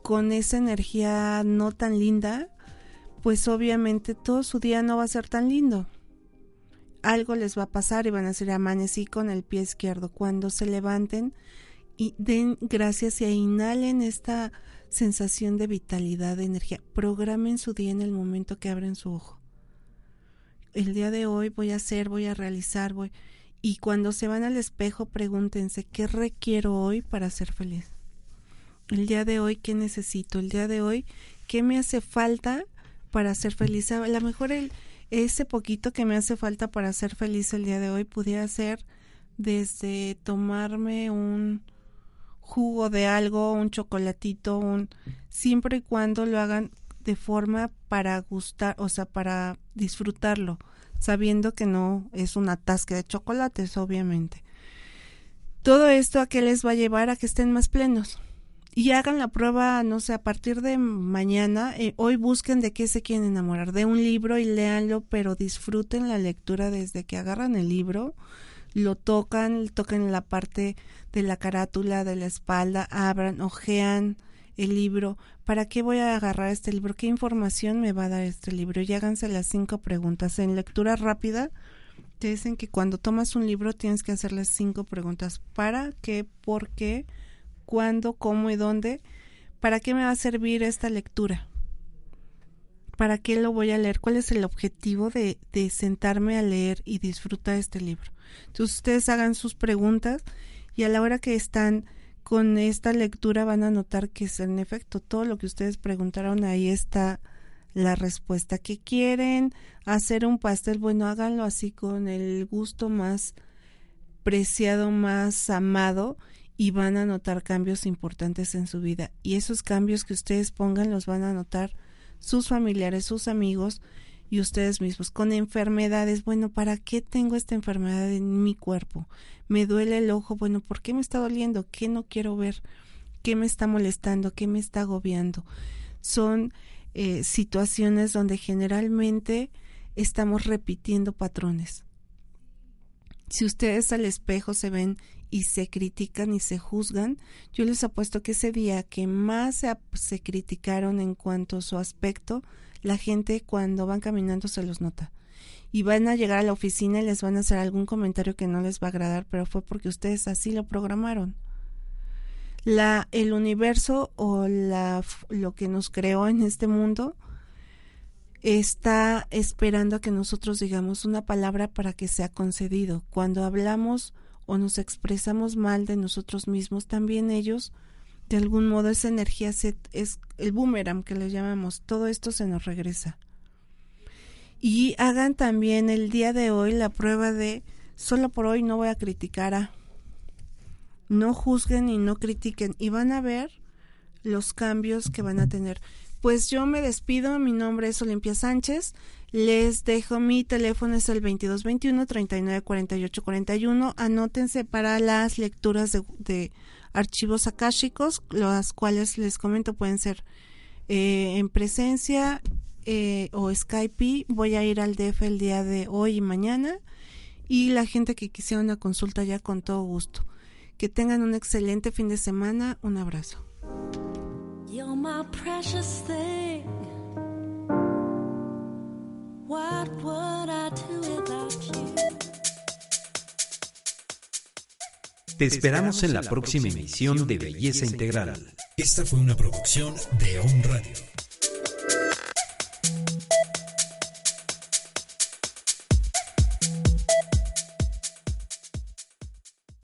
con 0.03 0.31
esa 0.31 0.57
energía 0.57 1.41
no 1.43 1.71
tan 1.71 1.97
linda, 1.97 2.47
pues 3.23 3.47
obviamente 3.47 4.13
todo 4.13 4.43
su 4.43 4.59
día 4.59 4.83
no 4.83 4.97
va 4.97 5.03
a 5.05 5.07
ser 5.07 5.27
tan 5.27 5.49
lindo. 5.49 5.87
Algo 7.01 7.33
les 7.33 7.57
va 7.57 7.63
a 7.63 7.71
pasar 7.71 8.05
y 8.05 8.11
van 8.11 8.25
a 8.25 8.29
decir 8.29 8.51
amanecí 8.51 9.07
con 9.07 9.31
el 9.31 9.41
pie 9.41 9.61
izquierdo. 9.61 10.09
Cuando 10.09 10.51
se 10.51 10.67
levanten 10.67 11.33
y 12.01 12.15
den 12.17 12.57
gracias 12.61 13.21
y 13.21 13.25
inhalen 13.25 14.01
esta 14.01 14.51
sensación 14.89 15.57
de 15.57 15.67
vitalidad, 15.67 16.37
de 16.37 16.45
energía, 16.45 16.81
programen 16.93 17.57
su 17.57 17.73
día 17.73 17.91
en 17.91 18.01
el 18.01 18.11
momento 18.11 18.57
que 18.57 18.69
abren 18.69 18.95
su 18.95 19.13
ojo 19.13 19.41
el 20.73 20.93
día 20.93 21.11
de 21.11 21.25
hoy 21.25 21.49
voy 21.49 21.71
a 21.71 21.75
hacer, 21.77 22.09
voy 22.09 22.25
a 22.25 22.33
realizar, 22.33 22.93
voy... 22.93 23.11
Y 23.61 23.77
cuando 23.77 24.11
se 24.11 24.27
van 24.27 24.43
al 24.43 24.57
espejo, 24.57 25.05
pregúntense, 25.05 25.83
¿qué 25.83 26.07
requiero 26.07 26.75
hoy 26.75 27.01
para 27.01 27.29
ser 27.29 27.53
feliz? 27.53 27.91
El 28.89 29.05
día 29.05 29.23
de 29.23 29.39
hoy, 29.39 29.55
¿qué 29.55 29.75
necesito? 29.75 30.39
El 30.39 30.49
día 30.49 30.67
de 30.67 30.81
hoy, 30.81 31.05
¿qué 31.47 31.61
me 31.61 31.77
hace 31.77 32.01
falta 32.01 32.63
para 33.11 33.35
ser 33.35 33.53
feliz? 33.53 33.91
A 33.91 34.07
lo 34.07 34.21
mejor 34.21 34.51
el, 34.51 34.71
ese 35.11 35.45
poquito 35.45 35.93
que 35.93 36.05
me 36.05 36.15
hace 36.15 36.37
falta 36.37 36.71
para 36.71 36.91
ser 36.91 37.15
feliz 37.15 37.53
el 37.53 37.65
día 37.65 37.79
de 37.79 37.91
hoy 37.91 38.03
pudiera 38.03 38.47
ser 38.47 38.83
desde 39.37 40.17
tomarme 40.23 41.11
un 41.11 41.61
jugo 42.41 42.89
de 42.89 43.07
algo, 43.07 43.53
un 43.53 43.71
chocolatito, 43.71 44.59
un 44.59 44.89
siempre 45.29 45.77
y 45.77 45.81
cuando 45.81 46.25
lo 46.25 46.39
hagan 46.39 46.71
de 46.99 47.15
forma 47.15 47.71
para 47.87 48.19
gustar, 48.19 48.75
o 48.77 48.89
sea, 48.89 49.05
para 49.05 49.57
disfrutarlo, 49.73 50.59
sabiendo 50.99 51.53
que 51.53 51.65
no 51.65 52.09
es 52.11 52.35
un 52.35 52.49
atasque 52.49 52.93
de 52.93 53.05
chocolates, 53.05 53.77
obviamente. 53.77 54.43
Todo 55.61 55.87
esto 55.87 56.19
a 56.19 56.27
qué 56.27 56.41
les 56.41 56.65
va 56.65 56.71
a 56.71 56.75
llevar 56.75 57.09
a 57.09 57.15
que 57.15 57.25
estén 57.25 57.51
más 57.51 57.69
plenos. 57.69 58.19
Y 58.73 58.91
hagan 58.91 59.19
la 59.19 59.27
prueba, 59.27 59.83
no 59.83 59.99
sé, 59.99 60.13
a 60.13 60.23
partir 60.23 60.61
de 60.61 60.77
mañana, 60.77 61.75
eh, 61.77 61.93
hoy 61.97 62.15
busquen 62.15 62.61
de 62.61 62.71
qué 62.71 62.87
se 62.87 63.01
quieren 63.01 63.25
enamorar, 63.25 63.73
de 63.73 63.85
un 63.85 63.97
libro 63.97 64.37
y 64.37 64.45
léanlo, 64.45 65.01
pero 65.01 65.35
disfruten 65.35 66.07
la 66.07 66.17
lectura 66.17 66.71
desde 66.71 67.03
que 67.03 67.17
agarran 67.17 67.55
el 67.55 67.67
libro, 67.67 68.15
lo 68.73 68.95
tocan, 68.95 69.69
toquen 69.69 70.11
la 70.11 70.21
parte 70.21 70.75
de 71.11 71.23
la 71.23 71.37
carátula, 71.37 72.03
de 72.03 72.15
la 72.15 72.25
espalda, 72.25 72.87
abran, 72.91 73.41
ojean, 73.41 74.17
el 74.57 74.75
libro, 74.75 75.17
¿para 75.45 75.65
qué 75.65 75.81
voy 75.81 75.99
a 75.99 76.15
agarrar 76.15 76.49
este 76.49 76.71
libro? 76.71 76.93
¿Qué 76.93 77.07
información 77.07 77.81
me 77.81 77.93
va 77.93 78.05
a 78.05 78.09
dar 78.09 78.21
este 78.21 78.51
libro? 78.51 78.81
Y 78.81 78.93
háganse 78.93 79.27
las 79.27 79.47
cinco 79.47 79.79
preguntas. 79.79 80.39
En 80.39 80.55
lectura 80.55 80.95
rápida 80.95 81.51
te 82.19 82.29
dicen 82.29 82.57
que 82.57 82.67
cuando 82.67 82.97
tomas 82.97 83.35
un 83.35 83.47
libro 83.47 83.73
tienes 83.73 84.03
que 84.03 84.11
hacerle 84.11 84.45
cinco 84.45 84.83
preguntas. 84.83 85.41
¿Para 85.53 85.93
qué? 86.01 86.25
¿Por 86.41 86.69
qué? 86.69 87.05
¿Cuándo? 87.65 88.13
¿Cómo 88.13 88.49
y 88.51 88.55
dónde? 88.55 89.01
¿Para 89.59 89.79
qué 89.79 89.93
me 89.93 90.03
va 90.03 90.11
a 90.11 90.15
servir 90.15 90.63
esta 90.63 90.89
lectura? 90.89 91.47
¿para 93.01 93.17
qué 93.17 93.41
lo 93.41 93.51
voy 93.51 93.71
a 93.71 93.79
leer? 93.79 93.99
¿Cuál 93.99 94.17
es 94.17 94.31
el 94.31 94.43
objetivo 94.43 95.09
de, 95.09 95.39
de 95.53 95.71
sentarme 95.71 96.37
a 96.37 96.43
leer 96.43 96.83
y 96.85 96.99
disfrutar 96.99 97.55
este 97.55 97.81
libro? 97.81 98.11
Entonces 98.47 98.77
ustedes 98.77 99.09
hagan 99.09 99.35
sus 99.35 99.55
preguntas 99.55 100.23
y 100.75 100.83
a 100.83 100.89
la 100.89 101.01
hora 101.01 101.19
que 101.19 101.35
están 101.35 101.85
con 102.23 102.57
esta 102.57 102.93
lectura 102.93 103.45
van 103.45 103.63
a 103.63 103.71
notar 103.71 104.09
que 104.09 104.25
es 104.25 104.39
en 104.39 104.59
efecto 104.59 104.99
todo 104.99 105.25
lo 105.25 105.37
que 105.37 105.45
ustedes 105.45 105.77
preguntaron 105.77 106.43
ahí 106.43 106.69
está 106.69 107.19
la 107.73 107.95
respuesta. 107.95 108.57
Que 108.57 108.79
quieren 108.79 109.53
hacer 109.85 110.25
un 110.25 110.39
pastel 110.39 110.77
bueno 110.77 111.07
háganlo 111.07 111.43
así 111.43 111.71
con 111.71 112.07
el 112.07 112.45
gusto 112.45 112.89
más 112.89 113.33
preciado 114.23 114.91
más 114.91 115.49
amado 115.49 116.17
y 116.57 116.71
van 116.71 116.95
a 116.95 117.05
notar 117.05 117.41
cambios 117.41 117.85
importantes 117.85 118.53
en 118.55 118.67
su 118.67 118.81
vida. 118.81 119.11
Y 119.23 119.35
esos 119.35 119.63
cambios 119.63 120.03
que 120.03 120.13
ustedes 120.13 120.51
pongan 120.51 120.91
los 120.91 121.07
van 121.07 121.23
a 121.23 121.33
notar 121.33 121.75
sus 122.19 122.47
familiares 122.47 123.03
sus 123.05 123.27
amigos 123.27 123.81
y 124.31 124.39
ustedes 124.39 124.81
mismos 124.81 125.11
con 125.11 125.31
enfermedades 125.31 126.23
bueno 126.23 126.49
para 126.49 126.77
qué 126.77 127.01
tengo 127.01 127.35
esta 127.35 127.53
enfermedad 127.53 128.11
en 128.11 128.43
mi 128.43 128.55
cuerpo 128.55 129.07
me 129.51 129.65
duele 129.65 129.97
el 129.97 130.09
ojo, 130.11 130.37
bueno, 130.37 130.61
¿por 130.61 130.81
qué 130.81 130.93
me 130.93 131.01
está 131.01 131.19
doliendo? 131.19 131.67
¿Qué 131.69 131.89
no 131.89 132.03
quiero 132.03 132.37
ver? 132.37 132.63
¿Qué 133.21 133.35
me 133.35 133.45
está 133.45 133.67
molestando? 133.67 134.33
¿Qué 134.33 134.47
me 134.47 134.59
está 134.59 134.79
agobiando? 134.79 135.43
Son 135.99 136.53
eh, 136.93 137.25
situaciones 137.25 138.13
donde 138.13 138.37
generalmente 138.37 139.51
estamos 139.97 140.45
repitiendo 140.45 141.11
patrones. 141.11 141.83
Si 143.27 143.43
ustedes 143.43 143.91
al 143.91 144.05
espejo 144.05 144.53
se 144.53 144.69
ven 144.69 144.95
y 145.29 145.43
se 145.43 145.69
critican 145.69 146.33
y 146.33 146.39
se 146.39 146.57
juzgan, 146.57 147.17
yo 147.51 147.65
les 147.65 147.83
apuesto 147.83 148.23
que 148.23 148.31
ese 148.31 148.53
día 148.53 148.83
que 148.83 149.05
más 149.05 149.55
se, 149.55 149.77
se 149.91 150.21
criticaron 150.21 151.01
en 151.01 151.13
cuanto 151.13 151.57
a 151.57 151.61
su 151.61 151.77
aspecto, 151.77 152.41
la 152.81 152.97
gente 152.97 153.41
cuando 153.41 153.85
van 153.85 153.99
caminando 153.99 154.47
se 154.47 154.63
los 154.63 154.81
nota 154.81 155.11
y 155.71 155.83
van 155.83 156.07
a 156.07 156.15
llegar 156.15 156.39
a 156.39 156.43
la 156.43 156.51
oficina 156.51 157.01
y 157.01 157.05
les 157.05 157.21
van 157.21 157.37
a 157.37 157.41
hacer 157.41 157.57
algún 157.57 157.85
comentario 157.85 158.35
que 158.35 158.47
no 158.47 158.61
les 158.61 158.79
va 158.79 158.87
a 158.87 158.89
agradar, 158.89 159.25
pero 159.29 159.45
fue 159.45 159.61
porque 159.61 159.87
ustedes 159.87 160.27
así 160.27 160.51
lo 160.51 160.65
programaron. 160.65 161.35
La, 162.63 163.07
el 163.11 163.33
universo 163.33 164.11
o 164.15 164.47
la, 164.47 165.03
lo 165.29 165.53
que 165.53 165.67
nos 165.67 165.89
creó 165.89 166.27
en 166.27 166.43
este 166.43 166.67
mundo 166.67 167.15
está 168.41 169.27
esperando 169.31 169.95
a 169.95 170.01
que 170.01 170.11
nosotros 170.11 170.59
digamos 170.59 171.05
una 171.05 171.25
palabra 171.25 171.67
para 171.69 171.93
que 171.93 172.07
sea 172.07 172.29
concedido. 172.29 173.03
Cuando 173.09 173.45
hablamos 173.45 174.13
o 174.45 174.57
nos 174.57 174.77
expresamos 174.77 175.55
mal 175.55 175.85
de 175.85 175.95
nosotros 175.95 176.47
mismos, 176.47 176.85
también 176.87 177.31
ellos, 177.31 177.71
de 178.31 178.37
algún 178.37 178.67
modo, 178.67 178.89
esa 178.89 179.07
energía 179.07 179.53
se, 179.53 179.75
es 179.91 180.19
el 180.37 180.51
boomerang 180.51 181.03
que 181.03 181.15
le 181.15 181.29
llamamos, 181.29 181.81
todo 181.85 182.07
esto 182.07 182.31
se 182.31 182.47
nos 182.47 182.65
regresa 182.65 183.17
y 184.61 184.95
hagan 184.99 185.33
también 185.33 185.89
el 185.89 186.11
día 186.11 186.33
de 186.33 186.51
hoy 186.51 186.71
la 186.71 186.89
prueba 186.89 187.31
de 187.31 187.63
solo 187.95 188.29
por 188.29 188.45
hoy 188.45 188.61
no 188.61 188.77
voy 188.77 188.89
a 188.89 188.95
criticar 188.95 189.55
a 189.55 189.71
no 191.09 191.33
juzguen 191.33 191.89
y 191.89 191.97
no 191.97 192.15
critiquen 192.15 192.75
y 192.77 192.89
van 192.89 193.11
a 193.11 193.21
ver 193.21 193.51
los 194.23 194.53
cambios 194.53 195.09
que 195.09 195.23
van 195.23 195.39
a 195.39 195.49
tener. 195.49 195.81
Pues 196.21 196.49
yo 196.49 196.67
me 196.67 196.79
despido, 196.79 197.39
mi 197.39 197.51
nombre 197.51 197.87
es 197.87 198.01
Olimpia 198.03 198.35
Sánchez, 198.35 198.93
les 199.31 199.83
dejo 199.83 200.19
mi 200.19 200.43
teléfono 200.43 200.95
es 200.95 201.09
el 201.09 201.21
2221 201.21 202.05
394841, 202.05 203.93
anótense 203.97 204.63
para 204.63 204.99
las 204.99 205.39
lecturas 205.39 205.97
de, 206.19 206.51
archivos 206.93 207.47
akáshicos, 207.47 208.23
las 208.29 208.73
cuales 208.73 209.17
les 209.17 209.37
comento 209.37 209.73
pueden 209.73 209.97
ser 209.97 210.23
eh, 210.87 211.37
en 211.37 211.49
presencia 211.49 212.41
eh, 212.85 213.29
o 213.31 213.53
Skype. 213.53 214.25
Voy 214.27 214.55
a 214.55 214.63
ir 214.63 214.81
al 214.81 214.95
DF 214.95 215.21
el 215.23 215.37
día 215.37 215.63
de 215.63 215.87
hoy 215.87 216.17
y 216.17 216.21
mañana. 216.21 216.79
Y 217.47 217.69
la 217.69 217.85
gente 217.85 218.15
que 218.15 218.29
quisiera 218.29 218.61
una 218.61 218.77
consulta 218.77 219.23
ya 219.23 219.39
con 219.39 219.61
todo 219.61 219.83
gusto. 219.83 220.25
Que 220.77 220.89
tengan 220.89 221.21
un 221.21 221.35
excelente 221.35 221.91
fin 221.91 222.09
de 222.09 222.17
semana. 222.17 222.79
Un 222.81 222.97
abrazo. 222.97 223.45
Te 235.41 235.47
esperamos 235.47 236.03
en 236.03 236.13
la 236.13 236.21
próxima 236.21 236.67
emisión 236.67 237.25
de 237.25 237.39
Belleza 237.39 237.83
Integral. 237.83 238.53
Esta 238.77 239.03
fue 239.03 239.17
una 239.17 239.35
producción 239.35 239.95
de 240.19 240.39
On 240.39 240.61
Radio. 240.61 241.10